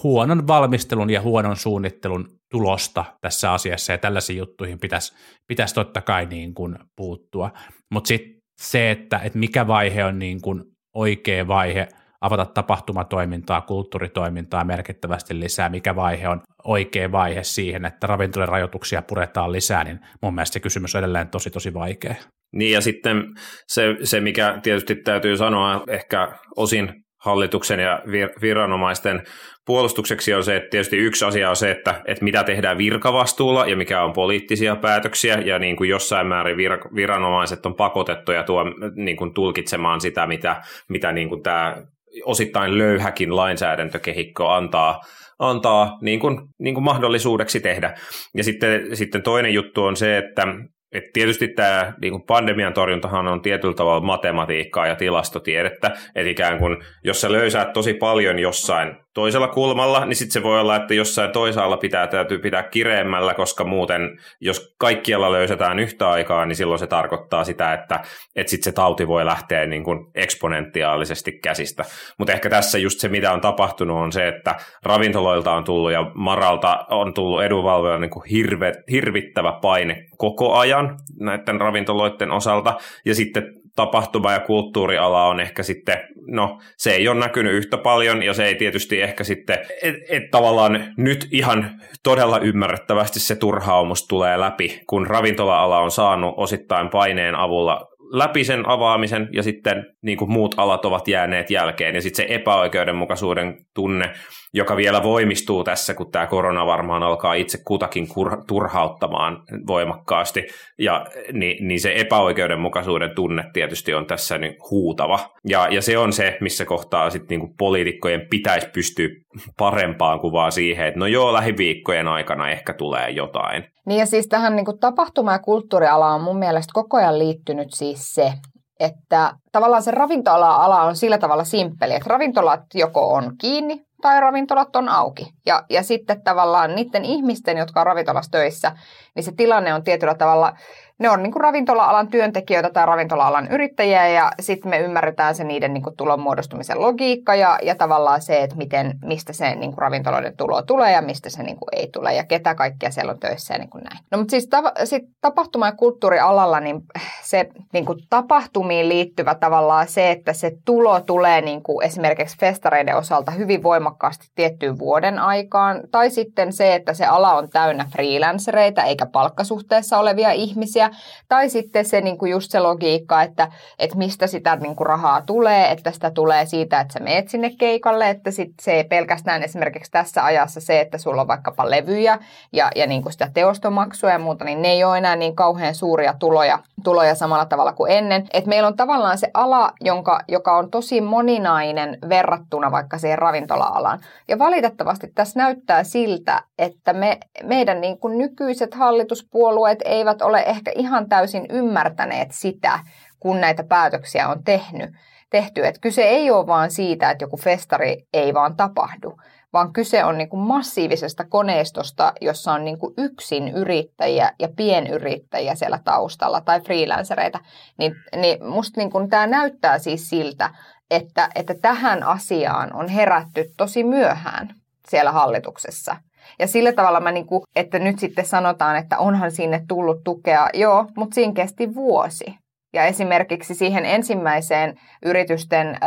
huonon 0.04 0.48
valmistelun 0.48 1.10
ja 1.10 1.22
huonon 1.22 1.58
suunnittelun 1.58 2.37
tulosta 2.52 3.06
tässä 3.22 3.54
asiassa, 3.54 3.92
ja 3.92 3.98
tällaisiin 3.98 4.38
juttuihin 4.38 4.80
pitäisi, 4.80 5.14
pitäisi 5.48 5.76
totta 5.76 6.02
kai 6.02 6.26
niin 6.26 6.54
kuin 6.54 6.76
puuttua. 6.96 7.52
Mutta 7.92 8.08
sitten 8.08 8.42
se, 8.62 8.92
että, 8.92 9.20
että 9.24 9.40
mikä 9.40 9.68
vaihe 9.68 10.06
on 10.06 10.20
niin 10.20 10.42
kuin 10.42 10.64
oikea 10.96 11.48
vaihe 11.48 11.88
avata 12.22 12.46
tapahtumatoimintaa, 12.46 13.62
kulttuuritoimintaa 13.62 14.64
merkittävästi 14.64 15.40
lisää, 15.40 15.70
mikä 15.70 15.96
vaihe 15.96 16.28
on 16.28 16.42
oikea 16.64 17.12
vaihe 17.12 17.44
siihen, 17.44 17.86
että 17.86 18.08
ravintoloiden 18.08 18.52
rajoituksia 18.52 19.02
puretaan 19.02 19.52
lisää, 19.52 19.84
niin 19.84 20.00
mun 20.22 20.36
mielestä 20.36 20.54
se 20.54 20.60
kysymys 20.60 20.96
on 20.96 21.00
edelleen 21.00 21.30
tosi 21.30 21.50
tosi 21.50 21.74
vaikea. 21.74 22.16
Niin 22.56 22.72
ja 22.72 22.82
sitten 22.82 23.24
se, 23.68 23.96
se 24.04 24.20
mikä 24.20 24.60
tietysti 24.64 24.96
täytyy 24.96 25.38
sanoa 25.38 25.84
ehkä 25.88 26.40
osin 26.56 27.04
hallituksen 27.18 27.80
ja 27.80 28.02
viranomaisten 28.42 29.24
puolustukseksi 29.66 30.34
on 30.34 30.44
se, 30.44 30.56
että 30.56 30.70
tietysti 30.70 30.98
yksi 30.98 31.26
asia 31.26 31.50
on 31.50 31.56
se, 31.56 31.72
että, 31.72 32.02
että 32.06 32.24
mitä 32.24 32.44
tehdään 32.44 32.78
virkavastuulla 32.78 33.66
ja 33.66 33.76
mikä 33.76 34.04
on 34.04 34.14
poliittisia 34.14 34.76
päätöksiä, 34.76 35.38
ja 35.46 35.60
niin 35.60 35.76
kuin 35.76 35.90
jossain 35.90 36.28
määrin 36.28 36.58
vir- 36.58 36.96
viranomaiset 36.96 37.66
on 37.66 37.76
pakotettuja 37.76 38.44
tuo, 38.44 38.66
niin 38.96 39.18
kuin 39.18 39.34
tulkitsemaan 39.34 40.02
sitä, 40.02 40.28
mitä, 40.28 40.62
mitä 40.90 41.12
niin 41.12 41.30
kuin 41.30 41.44
tämä 41.44 41.76
osittain 42.24 42.78
löyhäkin 42.78 43.36
lainsäädäntökehikko 43.36 44.48
antaa, 44.48 45.02
antaa 45.40 45.98
niin 46.02 46.20
kuin, 46.20 46.38
niin 46.60 46.74
kuin 46.74 46.84
mahdollisuudeksi 46.84 47.60
tehdä. 47.60 47.94
Ja 48.36 48.44
sitten, 48.44 48.96
sitten 48.96 49.24
toinen 49.24 49.54
juttu 49.54 49.84
on 49.84 49.96
se, 49.96 50.18
että 50.18 50.48
et 50.92 51.04
tietysti 51.14 51.48
tämä 51.48 51.94
niin 52.02 52.22
pandemian 52.22 52.74
torjuntahan 52.74 53.28
on 53.28 53.42
tietyllä 53.42 53.76
tavalla 53.76 54.06
matematiikkaa 54.06 54.88
ja 54.88 54.96
tilastotiedettä, 54.96 55.92
eli 56.16 56.32
ikään 56.32 56.58
kuin 56.58 56.78
jos 57.04 57.22
sä 57.22 57.32
löysäät 57.32 57.74
tosi 57.74 57.94
paljon 57.94 58.40
jossain 58.40 58.96
toisella 59.18 59.48
kulmalla, 59.48 60.06
niin 60.06 60.16
sitten 60.16 60.32
se 60.32 60.44
voi 60.44 60.60
olla, 60.60 60.76
että 60.76 60.94
jossain 60.94 61.32
toisaalla 61.32 61.78
pitää, 61.78 62.08
täytyy 62.08 62.40
pitää 62.40 62.64
kireemmällä, 62.64 63.34
koska 63.34 63.64
muuten, 63.64 64.20
jos 64.42 64.76
kaikkialla 64.80 65.32
löysätään 65.32 65.80
yhtä 65.80 66.10
aikaa, 66.10 66.46
niin 66.46 66.56
silloin 66.56 66.80
se 66.80 66.88
tarkoittaa 66.88 67.44
sitä, 67.44 67.74
että, 67.74 68.00
että 68.36 68.50
sitten 68.50 68.64
se 68.64 68.72
tauti 68.72 69.08
voi 69.08 69.26
lähteä 69.26 69.66
niin 69.66 69.84
kuin 69.84 70.00
eksponentiaalisesti 70.16 71.32
käsistä. 71.32 71.86
Mutta 72.18 72.34
ehkä 72.34 72.50
tässä 72.50 72.78
just 72.78 73.00
se, 73.00 73.08
mitä 73.08 73.34
on 73.34 73.42
tapahtunut, 73.42 73.98
on 73.98 74.12
se, 74.12 74.28
että 74.28 74.56
ravintoloilta 74.84 75.52
on 75.52 75.64
tullut 75.64 75.92
ja 75.92 76.12
Maralta 76.14 76.86
on 76.90 77.14
tullut 77.14 77.44
edunvalvoja 77.44 77.98
niin 77.98 78.10
kuin 78.10 78.26
hirve, 78.26 78.74
hirvittävä 78.92 79.60
paine 79.62 80.06
koko 80.18 80.54
ajan 80.54 81.00
näiden 81.20 81.62
ravintoloiden 81.62 82.32
osalta, 82.32 82.78
ja 83.06 83.16
sitten 83.16 83.57
tapahtuma- 83.82 84.32
ja 84.32 84.40
kulttuuriala 84.40 85.26
on 85.26 85.40
ehkä 85.40 85.64
sitten, 85.64 85.98
no 86.28 86.60
se 86.78 86.92
ei 86.92 87.08
ole 87.08 87.20
näkynyt 87.20 87.54
yhtä 87.54 87.78
paljon 87.78 88.24
ja 88.24 88.34
se 88.34 88.46
ei 88.46 88.56
tietysti 88.56 89.02
ehkä 89.02 89.24
sitten, 89.24 89.58
että 89.84 90.02
et 90.10 90.32
tavallaan 90.32 90.94
nyt 90.98 91.28
ihan 91.32 91.82
todella 92.04 92.40
ymmärrettävästi 92.40 93.20
se 93.20 93.36
turhaumus 93.36 94.08
tulee 94.08 94.40
läpi, 94.40 94.82
kun 94.88 95.08
ravintola-ala 95.08 95.80
on 95.80 95.92
saanut 95.92 96.34
osittain 96.38 96.90
paineen 96.90 97.36
avulla 97.36 97.97
läpi 98.12 98.44
sen 98.44 98.70
avaamisen 98.70 99.30
ja 99.34 99.44
sitten 99.44 99.86
niin 100.02 100.18
kuin 100.18 100.32
muut 100.32 100.56
alat 100.58 100.86
ovat 100.86 101.08
jääneet 101.08 101.50
jälkeen 101.50 101.96
ja 101.96 102.02
sitten 102.02 102.28
se 102.28 102.36
epäoikeudenmukaisuuden 102.36 103.58
tunne 103.76 104.14
joka 104.54 104.78
vielä 104.78 105.04
voimistuu 105.04 105.64
tässä, 105.64 105.94
kun 105.94 106.12
tämä 106.12 106.28
korona 106.28 106.66
varmaan 106.66 107.04
alkaa 107.04 107.34
itse 107.34 107.58
kutakin 107.66 108.08
kur- 108.08 108.44
turhauttamaan 108.48 109.44
voimakkaasti, 109.68 110.48
ja 110.80 111.06
niin, 111.34 111.68
niin 111.68 111.80
se 111.80 111.94
epäoikeudenmukaisuuden 111.96 113.16
tunne 113.16 113.44
tietysti 113.54 113.94
on 113.94 114.06
tässä 114.06 114.38
niin 114.38 114.56
huutava. 114.72 115.20
Ja, 115.48 115.68
ja 115.72 115.82
se 115.82 115.98
on 115.98 116.14
se, 116.14 116.38
missä 116.42 116.66
kohtaa 116.66 117.10
sitten 117.10 117.40
niin 117.40 117.50
poliitikkojen 117.58 118.28
pitäisi 118.30 118.68
pystyä 118.74 119.08
parempaan 119.58 120.20
kuvaan 120.20 120.52
siihen, 120.52 120.88
että 120.88 121.00
no 121.00 121.06
joo, 121.06 121.34
lähiviikkojen 121.34 122.08
aikana 122.08 122.50
ehkä 122.50 122.74
tulee 122.74 123.10
jotain. 123.10 123.64
Niin 123.88 124.00
ja 124.00 124.06
siis 124.06 124.28
tähän 124.28 124.56
niin 124.56 124.66
kuin 124.66 124.80
tapahtuma- 124.80 125.32
ja 125.32 125.40
kulttuurialaan 125.40 126.16
on 126.16 126.22
mun 126.22 126.38
mielestä 126.38 126.72
koko 126.74 126.98
ajan 126.98 127.20
liittynyt 127.20 127.74
siis 127.74 128.16
se, 128.16 128.34
että 128.80 129.34
tavallaan 129.52 129.84
se 129.84 129.92
ravintola-ala 129.92 130.84
on 130.84 130.96
sillä 130.96 131.18
tavalla 131.18 131.44
simppeli, 131.44 131.94
että 131.94 132.10
ravintolat 132.10 132.62
joko 132.74 133.14
on 133.14 133.32
kiinni 133.38 133.86
tai 134.02 134.22
ravintolat 134.22 134.76
on 134.76 134.90
auki. 134.90 135.28
Ja, 135.46 135.64
ja 135.70 135.84
sitten 135.84 136.24
tavallaan 136.24 136.76
niiden 136.76 137.06
ihmisten, 137.06 137.58
jotka 137.58 137.80
on 137.80 137.86
ravintolassa 137.86 138.32
töissä, 138.32 138.72
niin 139.16 139.24
se 139.24 139.32
tilanne 139.32 139.74
on 139.74 139.84
tietyllä 139.84 140.16
tavalla 140.16 140.54
ne 141.00 141.10
on 141.10 141.24
niin 141.24 141.32
kuin 141.32 141.42
ravintola-alan 141.42 142.08
työntekijöitä 142.08 142.70
tai 142.70 142.86
ravintola-alan 142.86 143.48
yrittäjiä 143.48 144.08
ja 144.08 144.32
sitten 144.40 144.70
me 144.70 144.80
ymmärretään 144.80 145.36
se 145.36 145.44
niiden 145.44 145.74
niin 145.74 145.84
kuin 145.84 145.98
tulon 145.98 146.20
muodostumisen 146.20 146.82
logiikka 146.82 147.36
ja, 147.36 147.60
ja 147.64 147.76
tavallaan 147.76 148.22
se, 148.22 148.44
että 148.44 148.56
miten, 148.56 149.00
mistä 149.06 149.34
se 149.34 149.56
niin 149.56 149.72
kuin 149.72 149.78
ravintoloiden 149.78 150.38
tulo 150.38 150.62
tulee 150.62 150.92
ja 150.92 151.02
mistä 151.02 151.30
se 151.30 151.44
niin 151.44 151.58
kuin 151.58 151.70
ei 151.72 151.88
tule 151.88 152.14
ja 152.14 152.24
ketä 152.24 152.56
kaikkia 152.56 152.92
siellä 152.92 153.12
on 153.12 153.20
töissä 153.20 153.54
ja 153.54 153.58
niin 153.58 153.70
kuin 153.70 153.84
näin. 153.84 154.00
No 154.12 154.18
mutta 154.18 154.32
siis 154.32 154.48
ta- 154.48 154.74
sit 154.84 155.04
tapahtuma- 155.22 155.66
ja 155.66 155.72
kulttuurialalla 155.72 156.60
niin 156.60 156.82
se 157.24 157.50
niin 157.74 157.86
kuin 157.86 158.00
tapahtumiin 158.10 158.90
liittyvä 158.90 159.36
tavallaan 159.36 159.88
se, 159.88 160.12
että 160.12 160.34
se 160.34 160.52
tulo 160.66 161.00
tulee 161.00 161.42
niin 161.42 161.64
kuin 161.64 161.86
esimerkiksi 161.86 162.38
festareiden 162.40 162.96
osalta 162.96 163.32
hyvin 163.32 163.64
voimakkaasti 163.64 164.28
tiettyyn 164.36 164.80
vuoden 164.80 165.20
aikaan 165.20 165.82
tai 165.92 166.10
sitten 166.10 166.54
se, 166.54 166.76
että 166.76 166.94
se 166.94 167.06
ala 167.06 167.34
on 167.34 167.50
täynnä 167.50 167.86
freelancereita 167.92 168.84
eikä 168.84 169.06
palkkasuhteessa 169.06 170.00
olevia 170.00 170.32
ihmisiä 170.32 170.87
tai 171.30 171.50
sitten 171.50 171.86
se 171.86 172.02
niin 172.02 172.18
kuin 172.18 172.32
just 172.32 172.52
se 172.52 172.60
logiikka, 172.60 173.22
että, 173.22 173.52
että 173.80 173.98
mistä 173.98 174.28
sitä 174.28 174.56
niin 174.56 174.76
kuin 174.76 174.88
rahaa 174.88 175.22
tulee, 175.22 175.72
että 175.72 175.92
sitä 175.92 176.12
tulee 176.12 176.46
siitä, 176.46 176.80
että 176.80 176.94
sä 176.94 177.00
meet 177.00 177.30
sinne 177.30 177.50
keikalle, 177.50 178.10
että 178.10 178.32
sit 178.32 178.52
se 178.62 178.72
ei 178.72 178.84
pelkästään 178.84 179.44
esimerkiksi 179.44 179.92
tässä 179.92 180.26
ajassa 180.26 180.60
se, 180.60 180.80
että 180.80 180.98
sulla 180.98 181.22
on 181.22 181.28
vaikkapa 181.28 181.70
levyjä 181.70 182.20
ja, 182.54 182.72
ja 182.76 182.88
niin 182.88 183.02
kuin 183.02 183.14
sitä 183.14 183.30
teostomaksua 183.34 184.12
ja 184.12 184.20
muuta, 184.20 184.46
niin 184.46 184.62
ne 184.62 184.68
ei 184.68 184.84
ole 184.84 184.98
enää 184.98 185.16
niin 185.16 185.36
kauhean 185.36 185.76
suuria 185.76 186.14
tuloja, 186.20 186.60
tuloja 186.84 187.16
samalla 187.16 187.46
tavalla 187.46 187.74
kuin 187.74 187.92
ennen. 187.92 188.28
Et 188.34 188.46
meillä 188.46 188.68
on 188.68 188.78
tavallaan 188.78 189.18
se 189.18 189.28
ala, 189.34 189.72
jonka, 189.82 190.20
joka 190.28 190.58
on 190.58 190.72
tosi 190.72 191.02
moninainen 191.02 191.98
verrattuna 192.10 192.72
vaikka 192.72 192.98
siihen 192.98 193.20
ravintola-alaan. 193.20 194.00
Ja 194.28 194.40
valitettavasti 194.40 195.08
tässä 195.16 195.40
näyttää 195.40 195.84
siltä, 195.84 196.44
että 196.58 196.94
me, 196.94 197.18
meidän 197.44 197.82
niin 197.82 197.98
kuin 197.98 198.18
nykyiset 198.18 198.74
hallituspuolueet 198.74 199.80
eivät 199.86 200.22
ole 200.22 200.40
ehkä 200.40 200.72
ihan 200.78 201.10
täysin 201.10 201.46
ymmärtäneet 201.50 202.30
sitä, 202.32 202.80
kun 203.20 203.42
näitä 203.42 203.64
päätöksiä 203.64 204.28
on 204.30 204.44
tehnyt, 204.44 204.90
tehty. 205.30 205.66
Että 205.66 205.82
kyse 205.82 206.02
ei 206.02 206.32
ole 206.32 206.48
vaan 206.48 206.72
siitä, 206.72 207.12
että 207.12 207.24
joku 207.24 207.38
festari 207.38 208.08
ei 208.14 208.34
vaan 208.34 208.56
tapahdu, 208.56 209.18
vaan 209.54 209.74
kyse 209.74 210.04
on 210.04 210.18
niin 210.18 210.30
kuin 210.30 210.40
massiivisesta 210.40 211.26
koneistosta, 211.26 212.14
jossa 212.22 212.52
on 212.52 212.66
niin 212.66 212.80
kuin 212.80 212.94
yksin 212.98 213.48
yrittäjiä 213.48 214.32
ja 214.40 214.48
pienyrittäjiä 214.56 215.56
siellä 215.56 215.80
taustalla 215.84 216.42
tai 216.42 216.62
freelancereita. 216.62 217.40
Niin, 217.78 217.96
niin 218.16 218.46
musta 218.46 218.80
niin 218.82 218.92
kuin 218.92 219.10
tämä 219.10 219.28
näyttää 219.28 219.80
siis 219.80 220.10
siltä, 220.10 220.50
että, 220.92 221.30
että 221.36 221.54
tähän 221.62 222.04
asiaan 222.04 222.76
on 222.76 222.90
herätty 222.90 223.46
tosi 223.58 223.84
myöhään 223.84 224.56
siellä 224.90 225.12
hallituksessa. 225.12 225.96
Ja 226.40 226.48
sillä 226.48 226.74
tavalla 226.74 227.00
mä, 227.00 227.12
niin 227.12 227.26
kuin, 227.26 227.44
että 227.56 227.80
nyt 227.80 228.00
sitten 228.00 228.26
sanotaan, 228.26 228.78
että 228.78 228.98
onhan 228.98 229.32
sinne 229.32 229.64
tullut 229.68 230.04
tukea, 230.04 230.50
joo, 230.54 230.86
mutta 230.98 231.16
siinä 231.16 231.34
kesti 231.34 231.76
vuosi. 231.76 232.26
Ja 232.74 232.86
esimerkiksi 232.86 233.56
siihen 233.56 233.86
ensimmäiseen 233.86 234.76
yritysten 235.06 235.68
ö, 235.68 235.78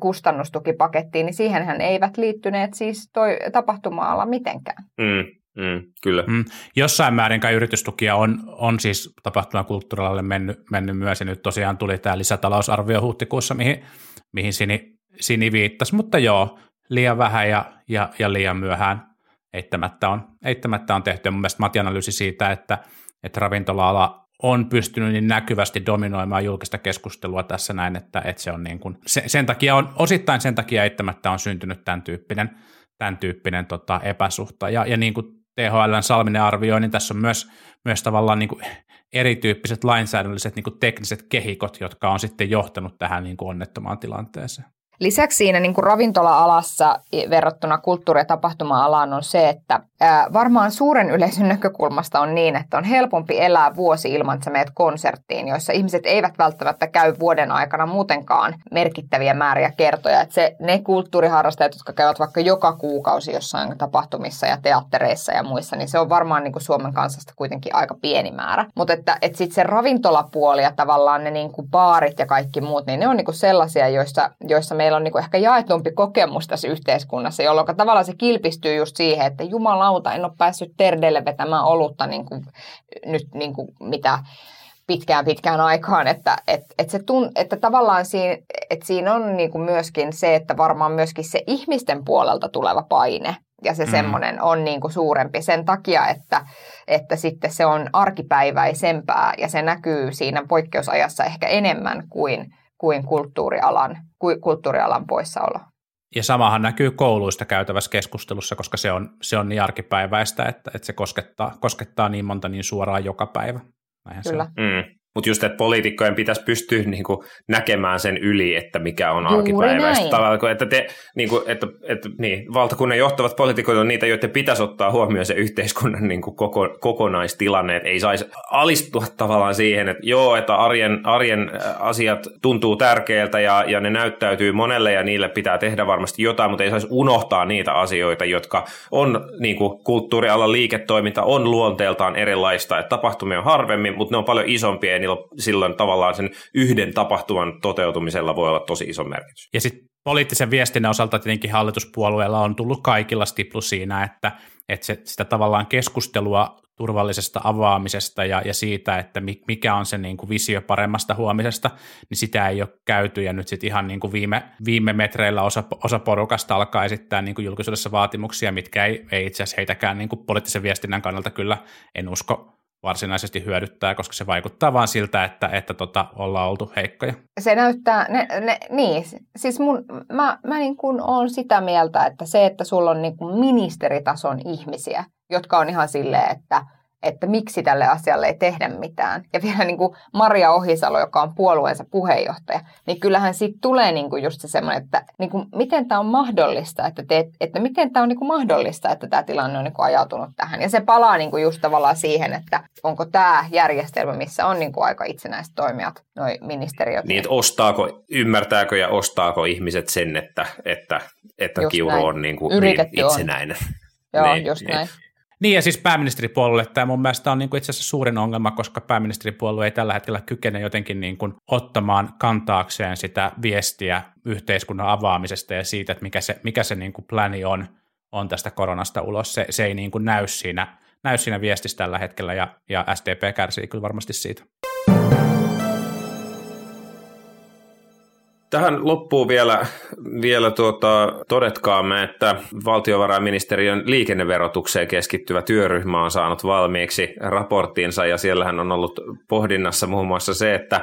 kustannustukipakettiin, 0.00 1.26
niin 1.26 1.34
siihenhän 1.34 1.80
eivät 1.80 2.16
liittyneet 2.16 2.74
siis 2.74 3.10
toi 3.12 3.38
tapahtuma-ala 3.52 4.26
mitenkään. 4.26 4.84
Mm, 4.98 5.24
mm, 5.62 5.82
kyllä. 6.02 6.24
Mm. 6.26 6.44
Jossain 6.76 7.14
määrin 7.14 7.40
kai 7.40 7.54
yritystukia 7.54 8.16
on, 8.16 8.38
on 8.46 8.80
siis 8.80 9.14
tapahtumakulttuurialalle 9.22 10.22
mennyt, 10.22 10.58
mennyt 10.70 10.98
myös, 10.98 11.20
ja 11.20 11.26
nyt 11.26 11.42
tosiaan 11.42 11.78
tuli 11.78 11.98
tämä 11.98 12.18
lisätalousarvio 12.18 13.00
huhtikuussa, 13.00 13.54
mihin, 13.54 13.84
mihin 14.32 14.52
Sini, 14.52 14.92
Sini 15.20 15.52
viittasi, 15.52 15.94
mutta 15.94 16.18
joo, 16.18 16.58
liian 16.88 17.18
vähän 17.18 17.48
ja, 17.48 17.64
ja, 17.88 18.08
ja 18.18 18.32
liian 18.32 18.56
myöhään 18.56 19.09
eittämättä 19.52 20.08
on, 20.08 20.28
eittämättä 20.44 20.94
on 20.94 21.02
tehty. 21.02 21.28
Ja 21.28 21.30
mun 21.30 21.40
mielestä 21.40 21.60
Matti 21.60 21.78
analyysi 21.78 22.12
siitä, 22.12 22.50
että, 22.50 22.78
että 23.22 23.40
ravintola-ala 23.40 24.26
on 24.42 24.68
pystynyt 24.68 25.12
niin 25.12 25.28
näkyvästi 25.28 25.86
dominoimaan 25.86 26.44
julkista 26.44 26.78
keskustelua 26.78 27.42
tässä 27.42 27.72
näin, 27.72 27.96
että, 27.96 28.22
että 28.24 28.42
se 28.42 28.52
on 28.52 28.64
niin 28.64 28.78
kuin, 28.78 28.98
se, 29.06 29.22
sen 29.26 29.46
takia 29.46 29.76
on, 29.76 29.92
osittain 29.96 30.40
sen 30.40 30.54
takia 30.54 30.84
eittämättä 30.84 31.30
on 31.30 31.38
syntynyt 31.38 31.84
tämän 31.84 32.02
tyyppinen, 32.02 32.50
tämän 32.98 33.18
tyyppinen 33.18 33.66
tota, 33.66 34.00
epäsuhta. 34.02 34.70
Ja, 34.70 34.86
ja 34.86 34.96
niin 34.96 35.14
kuin 35.14 35.26
THLn 35.54 36.02
Salminen 36.02 36.42
arvioi, 36.42 36.80
niin 36.80 36.90
tässä 36.90 37.14
on 37.14 37.20
myös, 37.20 37.50
myös 37.84 38.02
tavallaan 38.02 38.38
niin 38.38 38.48
kuin 38.48 38.62
erityyppiset 39.12 39.84
lainsäädännölliset 39.84 40.56
niin 40.56 40.64
kuin 40.64 40.78
tekniset 40.78 41.22
kehikot, 41.22 41.80
jotka 41.80 42.10
on 42.10 42.20
sitten 42.20 42.50
johtanut 42.50 42.98
tähän 42.98 43.24
niin 43.24 43.36
kuin 43.36 43.48
onnettomaan 43.48 43.98
tilanteeseen. 43.98 44.68
Lisäksi 45.00 45.36
siinä 45.36 45.60
niin 45.60 45.74
kuin 45.74 45.84
ravintola-alassa 45.84 46.98
verrattuna 47.30 47.78
kulttuuri- 47.78 48.20
ja 48.20 48.24
tapahtuma-alaan 48.24 49.12
on 49.12 49.22
se, 49.22 49.48
että 49.48 49.80
varmaan 50.32 50.70
suuren 50.70 51.10
yleisön 51.10 51.48
näkökulmasta 51.48 52.20
on 52.20 52.34
niin, 52.34 52.56
että 52.56 52.78
on 52.78 52.84
helpompi 52.84 53.40
elää 53.40 53.76
vuosi 53.76 54.14
ilman, 54.14 54.34
että 54.34 54.44
sä 54.44 54.50
meet 54.50 54.70
konserttiin, 54.74 55.48
joissa 55.48 55.72
ihmiset 55.72 56.02
eivät 56.06 56.38
välttämättä 56.38 56.86
käy 56.86 57.14
vuoden 57.20 57.52
aikana 57.52 57.86
muutenkaan 57.86 58.54
merkittäviä 58.70 59.34
määriä 59.34 59.72
kertoja. 59.76 60.20
Että 60.20 60.34
se, 60.34 60.56
ne 60.60 60.78
kulttuuriharrastajat, 60.78 61.74
jotka 61.74 61.92
käyvät 61.92 62.18
vaikka 62.18 62.40
joka 62.40 62.72
kuukausi 62.72 63.32
jossain 63.32 63.78
tapahtumissa 63.78 64.46
ja 64.46 64.58
teattereissa 64.62 65.32
ja 65.32 65.42
muissa, 65.42 65.76
niin 65.76 65.88
se 65.88 65.98
on 65.98 66.08
varmaan 66.08 66.44
niin 66.44 66.52
kuin 66.52 66.62
Suomen 66.62 66.92
kansasta 66.92 67.32
kuitenkin 67.36 67.74
aika 67.74 67.94
pieni 68.02 68.30
määrä. 68.30 68.66
Mutta 68.74 68.92
että, 68.92 69.18
että 69.22 69.38
sitten 69.38 69.54
se 69.54 69.62
ravintolapuoli 69.62 70.62
ja 70.62 70.72
tavallaan 70.76 71.24
ne 71.24 71.30
niin 71.30 71.52
kuin 71.52 71.68
baarit 71.70 72.18
ja 72.18 72.26
kaikki 72.26 72.60
muut, 72.60 72.86
niin 72.86 73.00
ne 73.00 73.08
on 73.08 73.16
niin 73.16 73.24
kuin 73.24 73.34
sellaisia, 73.34 73.88
joissa, 73.88 74.30
joissa 74.48 74.74
meillä 74.74 74.96
on 74.96 75.04
niin 75.04 75.12
kuin 75.12 75.22
ehkä 75.22 75.38
jaetumpi 75.38 75.92
kokemus 75.92 76.46
tässä 76.46 76.68
yhteiskunnassa, 76.68 77.42
jolloin 77.42 77.76
tavallaan 77.76 78.04
se 78.04 78.14
kilpistyy 78.18 78.74
just 78.74 78.96
siihen, 78.96 79.26
että 79.26 79.44
jumalauta, 79.90 80.14
en 80.14 80.24
ole 80.24 80.32
päässyt 80.38 80.72
terdeille 80.76 81.24
vetämään 81.24 81.64
olutta 81.64 82.06
niin 82.06 82.24
kuin, 82.24 82.42
nyt 83.06 83.26
niin 83.34 83.52
kuin 83.52 83.68
mitä 83.80 84.18
pitkään 84.86 85.24
pitkään 85.24 85.60
aikaan, 85.60 86.06
että, 86.06 86.36
että, 86.46 86.74
että, 86.78 86.92
se 86.92 86.98
tun, 86.98 87.30
että 87.34 87.56
tavallaan 87.56 88.04
siinä, 88.04 88.36
että 88.70 88.86
siinä 88.86 89.14
on 89.14 89.36
niin 89.36 89.50
kuin 89.50 89.64
myöskin 89.64 90.12
se, 90.12 90.34
että 90.34 90.56
varmaan 90.56 90.92
myöskin 90.92 91.24
se 91.24 91.42
ihmisten 91.46 92.04
puolelta 92.04 92.48
tuleva 92.48 92.82
paine 92.88 93.36
ja 93.64 93.74
se 93.74 93.84
mm. 93.84 93.90
semmoinen 93.90 94.42
on 94.42 94.64
niin 94.64 94.80
kuin 94.80 94.92
suurempi 94.92 95.42
sen 95.42 95.64
takia, 95.64 96.08
että, 96.08 96.46
että 96.88 97.16
sitten 97.16 97.52
se 97.52 97.66
on 97.66 97.90
arkipäiväisempää 97.92 99.34
ja 99.38 99.48
se 99.48 99.62
näkyy 99.62 100.12
siinä 100.12 100.42
poikkeusajassa 100.48 101.24
ehkä 101.24 101.46
enemmän 101.46 102.02
kuin, 102.08 102.46
kuin 102.78 103.04
kulttuurialan, 103.04 103.98
kuin 104.18 104.40
kulttuurialan 104.40 105.06
poissaolo. 105.06 105.60
Ja 106.16 106.22
samahan 106.22 106.62
näkyy 106.62 106.90
kouluista 106.90 107.44
käytävässä 107.44 107.90
keskustelussa, 107.90 108.56
koska 108.56 108.76
se 108.76 108.92
on, 108.92 109.16
se 109.22 109.38
on 109.38 109.48
niin 109.48 109.62
arkipäiväistä, 109.62 110.44
että, 110.44 110.70
että 110.74 110.86
se 110.86 110.92
koskettaa, 110.92 111.56
koskettaa 111.60 112.08
niin 112.08 112.24
monta 112.24 112.48
niin 112.48 112.64
suoraan 112.64 113.04
joka 113.04 113.26
päivä. 113.26 113.60
Näinhän 114.04 114.24
Kyllä. 114.30 114.44
Se 114.44 114.62
on. 114.62 114.66
Mm. 114.66 114.99
Mutta 115.20 115.30
just, 115.30 115.44
että 115.44 115.56
poliitikkojen 115.56 116.14
pitäisi 116.14 116.42
pystyä 116.44 116.82
niinku 116.82 117.24
näkemään 117.48 118.00
sen 118.00 118.16
yli, 118.16 118.54
että 118.54 118.78
mikä 118.78 119.12
on 119.12 119.26
arkipäiväistä. 119.26 120.10
Tavallaan, 120.10 120.52
että, 120.52 120.66
te, 120.66 120.86
niinku, 121.16 121.42
että, 121.46 121.66
että 121.82 122.08
niin, 122.18 122.54
valtakunnan 122.54 122.98
johtavat 122.98 123.36
poliitikot 123.36 123.76
on 123.76 123.88
niitä, 123.88 124.06
joiden 124.06 124.30
pitäisi 124.30 124.62
ottaa 124.62 124.90
huomioon 124.90 125.26
se 125.26 125.34
yhteiskunnan 125.34 126.08
niinku 126.08 126.32
koko, 126.32 126.76
kokonaistilanne, 126.80 127.76
että 127.76 127.88
ei 127.88 128.00
saisi 128.00 128.24
alistua 128.50 129.04
tavallaan 129.16 129.54
siihen, 129.54 129.88
että 129.88 130.02
joo, 130.06 130.36
että 130.36 130.54
arjen, 130.54 131.00
arjen 131.06 131.50
asiat 131.78 132.26
tuntuu 132.42 132.76
tärkeältä 132.76 133.40
ja, 133.40 133.64
ja 133.66 133.80
ne 133.80 133.90
näyttäytyy 133.90 134.52
monelle 134.52 134.92
ja 134.92 135.02
niille 135.02 135.28
pitää 135.28 135.58
tehdä 135.58 135.86
varmasti 135.86 136.22
jotain, 136.22 136.50
mutta 136.50 136.64
ei 136.64 136.70
saisi 136.70 136.88
unohtaa 136.90 137.44
niitä 137.44 137.72
asioita, 137.72 138.24
jotka 138.24 138.64
on 138.90 139.28
niinku, 139.38 139.80
kulttuurialan 139.84 140.52
liiketoiminta 140.52 141.22
on 141.22 141.50
luonteeltaan 141.50 142.16
erilaista, 142.16 142.78
että 142.78 142.88
tapahtumia 142.88 143.38
on 143.38 143.44
harvemmin, 143.44 143.96
mutta 143.96 144.14
ne 144.14 144.18
on 144.18 144.24
paljon 144.24 144.48
isompia 144.48 144.94
silloin 145.38 145.76
tavallaan 145.76 146.14
sen 146.14 146.30
yhden 146.54 146.94
tapahtuman 146.94 147.60
toteutumisella 147.60 148.36
voi 148.36 148.48
olla 148.48 148.60
tosi 148.60 148.84
iso 148.84 149.04
merkitys. 149.04 149.48
Ja 149.54 149.60
sitten 149.60 149.90
poliittisen 150.04 150.50
viestinnän 150.50 150.90
osalta 150.90 151.18
tietenkin 151.18 151.52
hallituspuolueella 151.52 152.40
on 152.40 152.56
tullut 152.56 152.82
kaikilla 152.82 153.26
stiplu 153.26 153.60
siinä, 153.60 154.04
että, 154.04 154.32
että 154.68 154.86
se, 154.86 155.00
sitä 155.04 155.24
tavallaan 155.24 155.66
keskustelua 155.66 156.60
turvallisesta 156.76 157.40
avaamisesta 157.44 158.24
ja, 158.24 158.42
ja 158.44 158.54
siitä, 158.54 158.98
että 158.98 159.20
mikä 159.48 159.74
on 159.74 159.86
se 159.86 159.98
niin 159.98 160.16
kuin 160.16 160.28
visio 160.28 160.62
paremmasta 160.62 161.14
huomisesta, 161.14 161.70
niin 162.10 162.18
sitä 162.18 162.48
ei 162.48 162.62
ole 162.62 162.68
käyty 162.86 163.22
ja 163.22 163.32
nyt 163.32 163.48
sitten 163.48 163.66
ihan 163.66 163.86
niin 163.86 164.00
kuin 164.00 164.12
viime, 164.12 164.42
viime 164.64 164.92
metreillä 164.92 165.42
osa, 165.42 165.64
osa 165.84 165.98
porukasta 165.98 166.54
alkaa 166.54 166.84
esittää 166.84 167.22
niin 167.22 167.34
kuin 167.34 167.44
julkisuudessa 167.44 167.90
vaatimuksia, 167.90 168.52
mitkä 168.52 168.86
ei, 168.86 169.06
ei 169.12 169.26
itse 169.26 169.42
asiassa 169.42 169.56
heitäkään 169.56 169.98
niin 169.98 170.08
kuin 170.08 170.26
poliittisen 170.26 170.62
viestinnän 170.62 171.02
kannalta 171.02 171.30
kyllä 171.30 171.58
en 171.94 172.08
usko 172.08 172.59
varsinaisesti 172.82 173.44
hyödyttää, 173.44 173.94
koska 173.94 174.12
se 174.12 174.26
vaikuttaa 174.26 174.72
vaan 174.72 174.88
siltä, 174.88 175.24
että, 175.24 175.48
että 175.52 175.74
tota, 175.74 176.06
ollaan 176.16 176.48
oltu 176.50 176.72
heikkoja. 176.76 177.14
Se 177.40 177.54
näyttää, 177.54 178.06
ne, 178.08 178.26
ne, 178.40 178.58
niin, 178.70 179.04
siis 179.36 179.60
mun, 179.60 179.84
mä, 180.12 180.38
mä 180.46 180.58
niin 180.58 180.76
kuin 180.76 181.02
olen 181.02 181.30
sitä 181.30 181.60
mieltä, 181.60 182.06
että 182.06 182.26
se, 182.26 182.46
että 182.46 182.64
sulla 182.64 182.90
on 182.90 183.02
niin 183.02 183.16
kuin 183.16 183.40
ministeritason 183.40 184.38
ihmisiä, 184.48 185.04
jotka 185.30 185.58
on 185.58 185.68
ihan 185.68 185.88
silleen, 185.88 186.30
että– 186.30 186.62
että 187.02 187.26
miksi 187.26 187.62
tälle 187.62 187.86
asialle 187.86 188.26
ei 188.26 188.34
tehdä 188.34 188.68
mitään. 188.68 189.24
Ja 189.32 189.42
vielä 189.42 189.64
niin 189.64 189.78
kuin 189.78 189.96
Maria 190.14 190.52
Ohisalo, 190.52 191.00
joka 191.00 191.22
on 191.22 191.34
puolueensa 191.34 191.84
puheenjohtaja, 191.90 192.60
niin 192.86 193.00
kyllähän 193.00 193.34
siitä 193.34 193.58
tulee 193.62 193.92
niin 193.92 194.10
kuin 194.10 194.22
just 194.22 194.40
se 194.40 194.48
semmoinen, 194.48 194.82
että 194.82 195.04
niin 195.18 195.30
kuin, 195.30 195.46
miten 195.54 195.88
tämä 195.88 195.98
on 196.00 196.06
mahdollista, 196.06 196.86
että, 196.86 197.02
te, 197.08 197.28
että 197.40 197.60
miten 197.60 197.92
tämä 197.92 198.02
on 198.02 198.08
niin 198.08 198.18
kuin 198.18 198.28
mahdollista, 198.28 198.90
että 198.90 199.06
tämä 199.06 199.22
tilanne 199.22 199.58
on 199.58 199.64
niin 199.64 199.74
kuin 199.74 199.86
ajautunut 199.86 200.30
tähän. 200.36 200.62
Ja 200.62 200.68
se 200.68 200.80
palaa 200.80 201.18
niin 201.18 201.30
kuin 201.30 201.42
just 201.42 201.60
tavallaan 201.60 201.96
siihen, 201.96 202.32
että 202.32 202.60
onko 202.82 203.04
tämä 203.04 203.44
järjestelmä, 203.50 204.12
missä 204.12 204.46
on 204.46 204.58
niin 204.58 204.72
kuin 204.72 204.84
aika 204.84 205.04
itsenäiset 205.04 205.52
toimijat, 205.56 206.02
noi 206.16 206.38
ministeriöt. 206.40 207.04
Niin, 207.04 207.18
että 207.18 207.30
ostaako, 207.30 208.02
ymmärtääkö 208.10 208.76
ja 208.76 208.88
ostaako 208.88 209.44
ihmiset 209.44 209.88
sen, 209.88 210.16
että, 210.16 210.46
että, 210.64 211.00
että 211.38 211.60
Kiuru 211.68 211.90
näin. 211.90 212.04
on 212.04 212.22
niin 212.22 212.36
kuin 212.36 212.60
niin 212.60 212.88
itsenäinen. 212.92 213.56
On. 213.60 213.74
Joo, 214.14 214.34
niin, 214.34 214.46
just 214.46 214.62
niin. 214.62 214.74
näin. 214.74 214.88
Niin 215.40 215.54
ja 215.54 215.62
siis 215.62 215.78
pääministeripuolueelle 215.78 216.70
tämä 216.74 216.86
mun 216.86 217.02
mielestä 217.02 217.32
on 217.32 217.38
niin 217.38 217.50
kuin 217.50 217.58
itse 217.58 217.72
asiassa 217.72 217.88
suurin 217.88 218.18
ongelma, 218.18 218.50
koska 218.50 218.80
pääministeripuolue 218.80 219.64
ei 219.64 219.70
tällä 219.70 219.92
hetkellä 219.94 220.20
kykene 220.20 220.60
jotenkin 220.60 221.00
niin 221.00 221.16
kuin 221.16 221.34
ottamaan 221.50 222.14
kantaakseen 222.18 222.96
sitä 222.96 223.32
viestiä 223.42 224.02
yhteiskunnan 224.24 224.88
avaamisesta 224.88 225.54
ja 225.54 225.64
siitä, 225.64 225.92
että 225.92 226.02
mikä 226.02 226.20
se, 226.20 226.40
mikä 226.42 226.62
se 226.62 226.74
niin 226.74 226.92
kuin 226.92 227.04
pläni 227.04 227.44
on, 227.44 227.66
on 228.12 228.28
tästä 228.28 228.50
koronasta 228.50 229.02
ulos. 229.02 229.34
Se, 229.34 229.46
se 229.50 229.64
ei 229.64 229.74
niin 229.74 229.90
kuin 229.90 230.04
näy, 230.04 230.26
siinä, 230.26 230.78
näy 231.04 231.18
siinä 231.18 231.40
viestissä 231.40 231.78
tällä 231.78 231.98
hetkellä 231.98 232.34
ja, 232.34 232.48
ja 232.68 232.84
SDP 232.94 233.34
kärsii 233.34 233.66
kyllä 233.66 233.82
varmasti 233.82 234.12
siitä. 234.12 234.44
Tähän 238.50 238.86
loppuu 238.86 239.28
vielä, 239.28 239.66
vielä 240.22 240.50
tuota, 240.50 241.12
todetkaamme, 241.28 242.02
että 242.02 242.36
valtiovarainministeriön 242.64 243.82
liikenneverotukseen 243.86 244.88
keskittyvä 244.88 245.42
työryhmä 245.42 246.02
on 246.02 246.10
saanut 246.10 246.44
valmiiksi 246.44 247.14
raporttinsa 247.20 248.06
ja 248.06 248.18
siellähän 248.18 248.60
on 248.60 248.72
ollut 248.72 249.00
pohdinnassa 249.28 249.86
muun 249.86 250.06
muassa 250.06 250.34
se, 250.34 250.54
että 250.54 250.80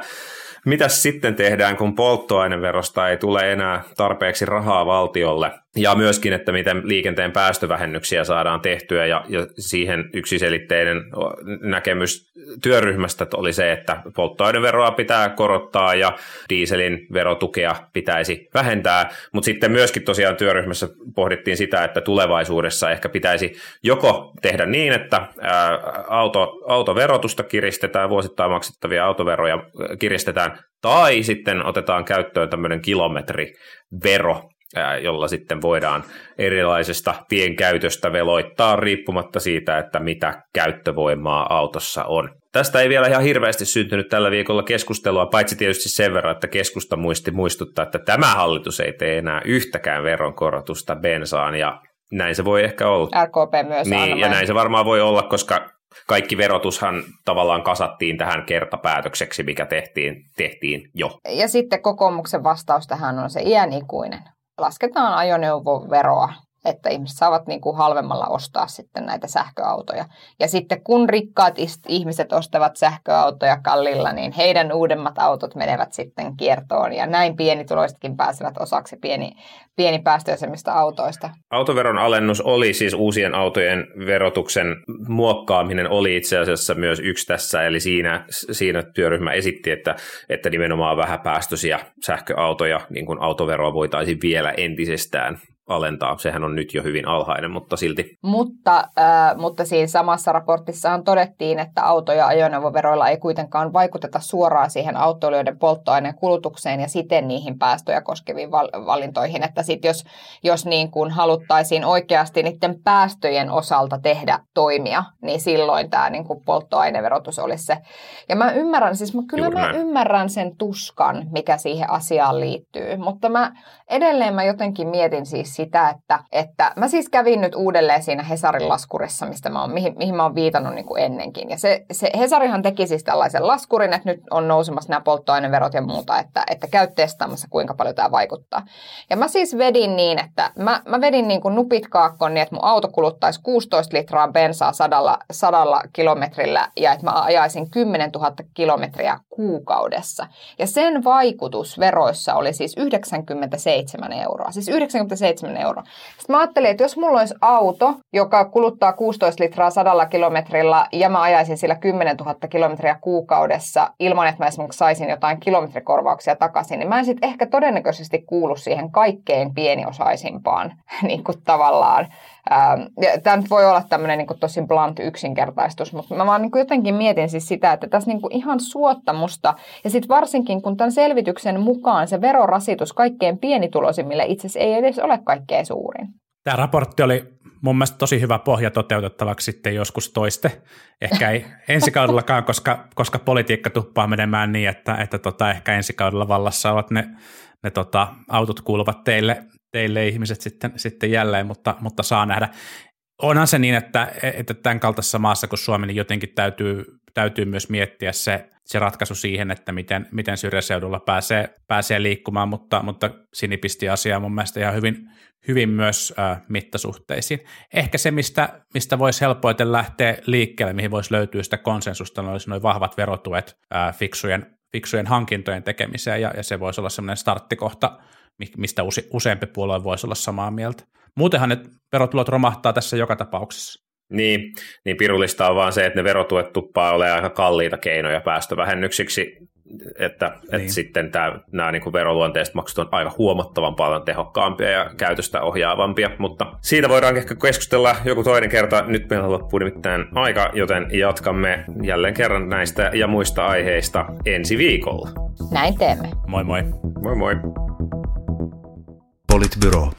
mitä 0.66 0.88
sitten 0.88 1.34
tehdään, 1.34 1.76
kun 1.76 1.94
polttoaineverosta 1.94 3.08
ei 3.08 3.16
tule 3.16 3.52
enää 3.52 3.82
tarpeeksi 3.96 4.44
rahaa 4.44 4.86
valtiolle. 4.86 5.52
Ja 5.78 5.94
myöskin, 5.94 6.32
että 6.32 6.52
miten 6.52 6.82
liikenteen 6.84 7.32
päästövähennyksiä 7.32 8.24
saadaan 8.24 8.60
tehtyä, 8.60 9.06
ja, 9.06 9.24
ja 9.28 9.46
siihen 9.58 10.10
yksiselitteinen 10.14 11.02
näkemys 11.62 12.32
työryhmästä 12.62 13.26
oli 13.34 13.52
se, 13.52 13.72
että 13.72 14.02
polttoaineveroa 14.16 14.90
pitää 14.90 15.28
korottaa 15.28 15.94
ja 15.94 16.12
dieselin 16.48 17.06
verotukea 17.12 17.76
pitäisi 17.92 18.48
vähentää, 18.54 19.10
mutta 19.32 19.44
sitten 19.44 19.72
myöskin 19.72 20.02
tosiaan 20.02 20.36
työryhmässä 20.36 20.88
pohdittiin 21.14 21.56
sitä, 21.56 21.84
että 21.84 22.00
tulevaisuudessa 22.00 22.90
ehkä 22.90 23.08
pitäisi 23.08 23.52
joko 23.82 24.32
tehdä 24.42 24.66
niin, 24.66 24.92
että 24.92 25.26
auto, 26.08 26.62
autoverotusta 26.68 27.42
kiristetään, 27.42 28.08
vuosittain 28.08 28.50
maksettavia 28.50 29.06
autoveroja 29.06 29.58
kiristetään, 29.98 30.58
tai 30.82 31.22
sitten 31.22 31.66
otetaan 31.66 32.04
käyttöön 32.04 32.50
tämmöinen 32.50 32.80
kilometrivero, 32.80 34.50
jolla 35.02 35.28
sitten 35.28 35.62
voidaan 35.62 36.04
erilaisesta 36.38 37.14
pienkäytöstä 37.28 38.12
veloittaa 38.12 38.76
riippumatta 38.76 39.40
siitä, 39.40 39.78
että 39.78 40.00
mitä 40.00 40.42
käyttövoimaa 40.54 41.56
autossa 41.56 42.04
on. 42.04 42.30
Tästä 42.52 42.80
ei 42.80 42.88
vielä 42.88 43.06
ihan 43.06 43.22
hirveästi 43.22 43.64
syntynyt 43.64 44.08
tällä 44.08 44.30
viikolla 44.30 44.62
keskustelua, 44.62 45.26
paitsi 45.26 45.56
tietysti 45.56 45.88
sen 45.88 46.14
verran, 46.14 46.34
että 46.34 46.48
keskusta 46.48 46.96
muisti 46.96 47.30
muistuttaa, 47.30 47.82
että 47.82 47.98
tämä 47.98 48.26
hallitus 48.26 48.80
ei 48.80 48.92
tee 48.92 49.18
enää 49.18 49.42
yhtäkään 49.44 50.02
veronkorotusta 50.02 50.96
bensaan, 50.96 51.54
ja 51.54 51.80
näin 52.12 52.34
se 52.34 52.44
voi 52.44 52.64
ehkä 52.64 52.88
olla. 52.88 53.24
RKP 53.24 53.68
myös. 53.68 53.88
Niin, 53.88 54.18
ja 54.18 54.28
näin 54.28 54.46
se 54.46 54.54
varmaan 54.54 54.84
voi 54.84 55.00
olla, 55.00 55.22
koska 55.22 55.68
kaikki 56.06 56.36
verotushan 56.36 57.02
tavallaan 57.24 57.62
kasattiin 57.62 58.18
tähän 58.18 58.46
kertapäätökseksi, 58.46 59.42
mikä 59.42 59.66
tehtiin, 59.66 60.16
tehtiin 60.36 60.90
jo. 60.94 61.18
Ja 61.28 61.48
sitten 61.48 61.82
kokoomuksen 61.82 62.44
vastaus 62.44 62.86
tähän 62.86 63.18
on 63.18 63.30
se 63.30 63.40
iänikuinen 63.42 64.20
lasketaan 64.58 65.14
ajoneuvoveroa, 65.14 66.32
että 66.68 66.88
ihmiset 66.88 67.18
saavat 67.18 67.46
niin 67.46 67.60
kuin 67.60 67.76
halvemmalla 67.76 68.26
ostaa 68.26 68.66
sitten 68.66 69.06
näitä 69.06 69.26
sähköautoja. 69.26 70.04
Ja 70.40 70.48
sitten 70.48 70.82
kun 70.84 71.08
rikkaat 71.08 71.54
ihmiset 71.88 72.32
ostavat 72.32 72.76
sähköautoja 72.76 73.56
kallilla, 73.64 74.12
niin 74.12 74.32
heidän 74.32 74.72
uudemmat 74.72 75.18
autot 75.18 75.54
menevät 75.54 75.92
sitten 75.92 76.36
kiertoon 76.36 76.92
ja 76.92 77.06
näin 77.06 77.36
pienituloisetkin 77.36 78.16
pääsevät 78.16 78.54
osaksi 78.58 78.96
pieni, 78.96 79.32
pienipäästöisemmistä 79.76 80.72
autoista. 80.72 81.30
Autoveron 81.50 81.98
alennus 81.98 82.40
oli 82.40 82.72
siis 82.72 82.94
uusien 82.94 83.34
autojen 83.34 83.86
verotuksen 84.06 84.66
muokkaaminen 85.08 85.90
oli 85.90 86.16
itse 86.16 86.38
asiassa 86.38 86.74
myös 86.74 87.00
yksi 87.00 87.26
tässä, 87.26 87.62
eli 87.62 87.80
siinä, 87.80 88.24
siinä 88.30 88.82
työryhmä 88.82 89.32
esitti, 89.32 89.70
että, 89.70 89.96
että 90.28 90.50
nimenomaan 90.50 90.96
vähäpäästöisiä 90.96 91.78
sähköautoja, 92.06 92.80
niin 92.90 93.06
kuin 93.06 93.22
autoveroa 93.22 93.74
voitaisiin 93.74 94.18
vielä 94.22 94.50
entisestään 94.56 95.38
alentaa. 95.68 96.18
Sehän 96.18 96.44
on 96.44 96.54
nyt 96.54 96.74
jo 96.74 96.82
hyvin 96.82 97.08
alhainen, 97.08 97.50
mutta 97.50 97.76
silti. 97.76 98.16
Mutta, 98.22 98.76
äh, 98.98 99.36
mutta 99.36 99.64
siinä 99.64 99.86
samassa 99.86 100.32
raportissahan 100.32 101.04
todettiin, 101.04 101.58
että 101.58 101.84
auto- 101.84 102.12
ja 102.12 102.26
ajoneuvoveroilla 102.26 103.08
ei 103.08 103.16
kuitenkaan 103.16 103.72
vaikuteta 103.72 104.20
suoraan 104.20 104.70
siihen 104.70 104.96
autoilijoiden 104.96 105.58
polttoaineen 105.58 106.14
kulutukseen 106.14 106.80
ja 106.80 106.88
siten 106.88 107.28
niihin 107.28 107.58
päästöjä 107.58 108.00
koskeviin 108.00 108.50
val- 108.50 108.86
valintoihin. 108.86 109.42
Että 109.42 109.62
sit 109.62 109.84
jos, 109.84 110.04
jos 110.44 110.66
niin 110.66 110.90
kuin 110.90 111.10
haluttaisiin 111.10 111.84
oikeasti 111.84 112.42
niiden 112.42 112.82
päästöjen 112.84 113.50
osalta 113.50 113.98
tehdä 114.02 114.38
toimia, 114.54 115.04
niin 115.22 115.40
silloin 115.40 115.90
tämä 115.90 116.10
niin 116.10 116.24
kuin 116.24 116.44
polttoaineverotus 116.44 117.38
olisi 117.38 117.64
se. 117.64 117.76
Ja 118.28 118.36
mä 118.36 118.50
ymmärrän, 118.52 118.96
siis 118.96 119.14
mä, 119.14 119.22
kyllä 119.30 119.44
Juuri 119.44 119.56
mä 119.60 119.62
näin. 119.62 119.76
ymmärrän 119.76 120.30
sen 120.30 120.56
tuskan, 120.56 121.26
mikä 121.30 121.56
siihen 121.56 121.90
asiaan 121.90 122.40
liittyy, 122.40 122.96
mutta 122.96 123.28
mä 123.28 123.52
edelleen 123.90 124.34
mä 124.34 124.44
jotenkin 124.44 124.88
mietin 124.88 125.26
siis 125.26 125.57
sitä, 125.58 125.88
että, 125.88 126.18
että 126.32 126.72
mä 126.76 126.88
siis 126.88 127.08
kävin 127.08 127.40
nyt 127.40 127.54
uudelleen 127.54 128.02
siinä 128.02 128.22
Hesarin 128.22 128.68
laskurissa, 128.68 129.26
mistä 129.26 129.50
mä 129.50 129.60
oon, 129.60 129.70
mihin, 129.70 129.94
mihin 129.96 130.14
mä 130.14 130.22
oon 130.22 130.34
viitannut 130.34 130.74
niin 130.74 130.86
kuin 130.86 131.02
ennenkin. 131.02 131.50
Ja 131.50 131.58
se, 131.58 131.84
se 131.92 132.10
Hesarihan 132.18 132.62
teki 132.62 132.86
siis 132.86 133.04
tällaisen 133.04 133.46
laskurin, 133.46 133.92
että 133.92 134.08
nyt 134.08 134.20
on 134.30 134.48
nousemassa 134.48 134.90
nämä 134.90 135.00
polttoaineverot 135.00 135.74
ja 135.74 135.82
muuta, 135.82 136.18
että, 136.18 136.42
että 136.50 136.66
käy 136.66 136.88
testaamassa, 136.96 137.48
kuinka 137.50 137.74
paljon 137.74 137.94
tämä 137.94 138.10
vaikuttaa. 138.10 138.62
Ja 139.10 139.16
mä 139.16 139.28
siis 139.28 139.58
vedin 139.58 139.96
niin, 139.96 140.24
että 140.24 140.50
mä, 140.58 140.82
mä 140.86 141.00
vedin 141.00 141.28
niin 141.28 141.40
kuin 141.40 141.54
nupit 141.54 141.88
kaakkoon 141.88 142.34
niin, 142.34 142.42
että 142.42 142.54
mun 142.54 142.64
auto 142.64 142.88
kuluttaisi 142.88 143.40
16 143.42 143.96
litraa 143.96 144.28
bensaa 144.28 144.72
sadalla, 144.72 145.18
sadalla 145.32 145.82
kilometrillä 145.92 146.68
ja 146.76 146.92
että 146.92 147.06
mä 147.06 147.22
ajaisin 147.22 147.70
10 147.70 148.10
000 148.10 148.32
kilometriä 148.54 149.20
kuukaudessa. 149.28 150.26
Ja 150.58 150.66
sen 150.66 151.04
vaikutus 151.04 151.78
veroissa 151.78 152.34
oli 152.34 152.52
siis 152.52 152.76
97 152.76 154.12
euroa. 154.12 154.50
Siis 154.50 154.68
97 154.68 155.47
7 155.48 155.56
euroa. 155.56 155.82
Sitten 156.18 156.36
mä 156.36 156.38
ajattelin, 156.38 156.70
että 156.70 156.84
jos 156.84 156.96
mulla 156.96 157.18
olisi 157.18 157.34
auto, 157.40 157.94
joka 158.12 158.44
kuluttaa 158.44 158.92
16 158.92 159.44
litraa 159.44 159.70
sadalla 159.70 160.06
kilometrillä 160.06 160.86
ja 160.92 161.08
mä 161.08 161.22
ajaisin 161.22 161.58
sillä 161.58 161.74
10 161.74 162.16
000 162.16 162.34
kilometriä 162.50 162.98
kuukaudessa 163.00 163.90
ilman, 164.00 164.28
että 164.28 164.44
mä 164.44 164.48
esimerkiksi 164.48 164.78
saisin 164.78 165.08
jotain 165.08 165.40
kilometrikorvauksia 165.40 166.36
takaisin, 166.36 166.78
niin 166.78 166.88
mä 166.88 166.98
en 166.98 167.04
sitten 167.04 167.28
ehkä 167.30 167.46
todennäköisesti 167.46 168.18
kuulu 168.26 168.56
siihen 168.56 168.90
kaikkein 168.90 169.54
pieniosaisimpaan 169.54 170.72
niin 171.08 171.24
kuin 171.24 171.42
tavallaan 171.44 172.06
Tämä 173.22 173.36
nyt 173.36 173.50
voi 173.50 173.66
olla 173.66 173.82
tämmöinen 173.88 174.18
niin 174.18 174.40
tosi 174.40 174.62
blunt 174.62 174.98
yksinkertaistus, 174.98 175.92
mutta 175.92 176.14
mä 176.14 176.26
vaan 176.26 176.42
niin 176.42 176.50
kuin 176.50 176.60
jotenkin 176.60 176.94
mietin 176.94 177.28
siis 177.28 177.48
sitä, 177.48 177.72
että 177.72 177.88
tässä 177.88 178.10
niin 178.10 178.20
kuin 178.20 178.32
ihan 178.32 178.60
suottamusta, 178.60 179.54
ja 179.84 179.90
sitten 179.90 180.08
varsinkin 180.08 180.62
kun 180.62 180.76
tämän 180.76 180.92
selvityksen 180.92 181.60
mukaan 181.60 182.08
se 182.08 182.20
verorasitus 182.20 182.92
kaikkein 182.92 183.38
pienituloisimmille 183.38 184.24
itse 184.26 184.46
asiassa 184.46 184.58
ei 184.58 184.74
edes 184.74 184.98
ole 184.98 185.18
kaikkein 185.24 185.66
suurin. 185.66 186.08
Tämä 186.44 186.56
raportti 186.56 187.02
oli 187.02 187.38
mun 187.62 187.76
mielestä 187.76 187.98
tosi 187.98 188.20
hyvä 188.20 188.38
pohja 188.38 188.70
toteutettavaksi 188.70 189.44
sitten 189.44 189.74
joskus 189.74 190.12
toiste. 190.12 190.62
Ehkä 191.00 191.30
ei 191.30 191.46
ensi 191.68 191.90
kaudellakaan, 191.90 192.44
koska, 192.44 192.88
koska 192.94 193.18
politiikka 193.18 193.70
tuppaa 193.70 194.06
menemään 194.06 194.52
niin, 194.52 194.68
että, 194.68 194.94
että 194.94 195.18
tota, 195.18 195.50
ehkä 195.50 195.74
ensi 195.74 195.92
kaudella 195.92 196.28
vallassa 196.28 196.72
ovat 196.72 196.90
ne, 196.90 197.08
ne 197.62 197.70
tota, 197.70 198.08
autot 198.28 198.60
kuuluvat 198.60 199.04
teille, 199.04 199.44
teille 199.72 200.08
ihmiset 200.08 200.40
sitten, 200.40 200.72
sitten 200.76 201.10
jälleen, 201.10 201.46
mutta, 201.46 201.76
mutta 201.80 202.02
saa 202.02 202.26
nähdä. 202.26 202.48
Onhan 203.22 203.46
se 203.46 203.58
niin, 203.58 203.74
että, 203.74 204.12
että 204.22 204.54
tämän 204.54 204.80
kaltaisessa 204.80 205.18
maassa 205.18 205.48
kuin 205.48 205.58
Suomi, 205.58 205.86
niin 205.86 205.96
jotenkin 205.96 206.34
täytyy, 206.34 206.84
täytyy 207.14 207.44
myös 207.44 207.68
miettiä 207.68 208.12
se, 208.12 208.48
se 208.64 208.78
ratkaisu 208.78 209.14
siihen, 209.14 209.50
että 209.50 209.72
miten, 209.72 210.06
miten 210.12 210.36
syrjäseudulla 210.36 211.00
pääsee, 211.00 211.54
pääsee 211.66 212.02
liikkumaan, 212.02 212.48
mutta, 212.48 212.82
mutta 212.82 213.10
Sini 213.34 213.56
pisti 213.56 213.88
asiaa 213.88 214.20
mun 214.20 214.34
mielestä 214.34 214.60
ihan 214.60 214.74
hyvin, 214.74 214.96
hyvin 215.48 215.68
myös 215.68 216.14
äh, 216.18 216.40
mittasuhteisiin. 216.48 217.40
Ehkä 217.74 217.98
se, 217.98 218.10
mistä, 218.10 218.60
mistä 218.74 218.98
voisi 218.98 219.20
helpoiten 219.20 219.72
lähteä 219.72 220.16
liikkeelle, 220.26 220.72
mihin 220.72 220.90
voisi 220.90 221.12
löytyä 221.12 221.42
sitä 221.42 221.58
konsensusta, 221.58 222.22
olisi 222.22 222.50
noin 222.50 222.62
vahvat 222.62 222.96
verotuet 222.96 223.54
äh, 223.74 223.96
fiksujen, 223.96 224.46
fiksujen 224.72 225.06
hankintojen 225.06 225.62
tekemiseen, 225.62 226.22
ja, 226.22 226.32
ja 226.36 226.42
se 226.42 226.60
voisi 226.60 226.80
olla 226.80 226.90
semmoinen 226.90 227.16
starttikohta 227.16 227.98
mistä 228.56 228.82
use, 228.82 229.04
useampi 229.12 229.46
puolue 229.46 229.84
voisi 229.84 230.06
olla 230.06 230.14
samaa 230.14 230.50
mieltä. 230.50 230.84
Muutenhan 231.16 231.48
ne 231.48 231.58
verotulot 231.92 232.28
romahtaa 232.28 232.72
tässä 232.72 232.96
joka 232.96 233.16
tapauksessa. 233.16 233.88
Niin, 234.12 234.52
niin 234.84 234.96
pirullista 234.96 235.48
on 235.48 235.56
vaan 235.56 235.72
se, 235.72 235.86
että 235.86 235.98
ne 235.98 236.04
verotuet 236.04 236.52
tuppaa 236.52 236.92
olemaan 236.92 237.16
aika 237.16 237.30
kalliita 237.30 237.78
keinoja 237.78 238.20
päästövähennyksiksi, 238.20 239.36
että, 239.98 240.28
niin. 240.28 240.60
että 240.60 240.72
sitten 240.72 241.12
tämä, 241.12 241.40
nämä 241.52 241.72
niin 241.72 241.82
kuin 241.82 241.92
veroluonteiset 241.92 242.54
maksut 242.54 242.78
on 242.78 242.88
aika 242.90 243.14
huomattavan 243.18 243.74
paljon 243.74 244.04
tehokkaampia 244.04 244.70
ja 244.70 244.90
käytöstä 244.96 245.40
ohjaavampia, 245.40 246.10
mutta 246.18 246.46
siitä 246.60 246.88
voidaan 246.88 247.16
ehkä 247.16 247.34
keskustella 247.34 247.96
joku 248.04 248.24
toinen 248.24 248.50
kerta. 248.50 248.84
Nyt 248.86 249.10
meillä 249.10 249.30
loppuu 249.30 249.58
nimittäin 249.58 250.04
aika, 250.14 250.50
joten 250.54 250.86
jatkamme 250.92 251.64
jälleen 251.82 252.14
kerran 252.14 252.48
näistä 252.48 252.90
ja 252.94 253.06
muista 253.06 253.46
aiheista 253.46 254.06
ensi 254.26 254.58
viikolla. 254.58 255.08
Näin 255.50 255.78
teemme. 255.78 256.08
Moi 256.26 256.44
moi. 256.44 256.62
Moi 257.02 257.16
moi. 257.16 257.34
Politbüro. 259.28 259.92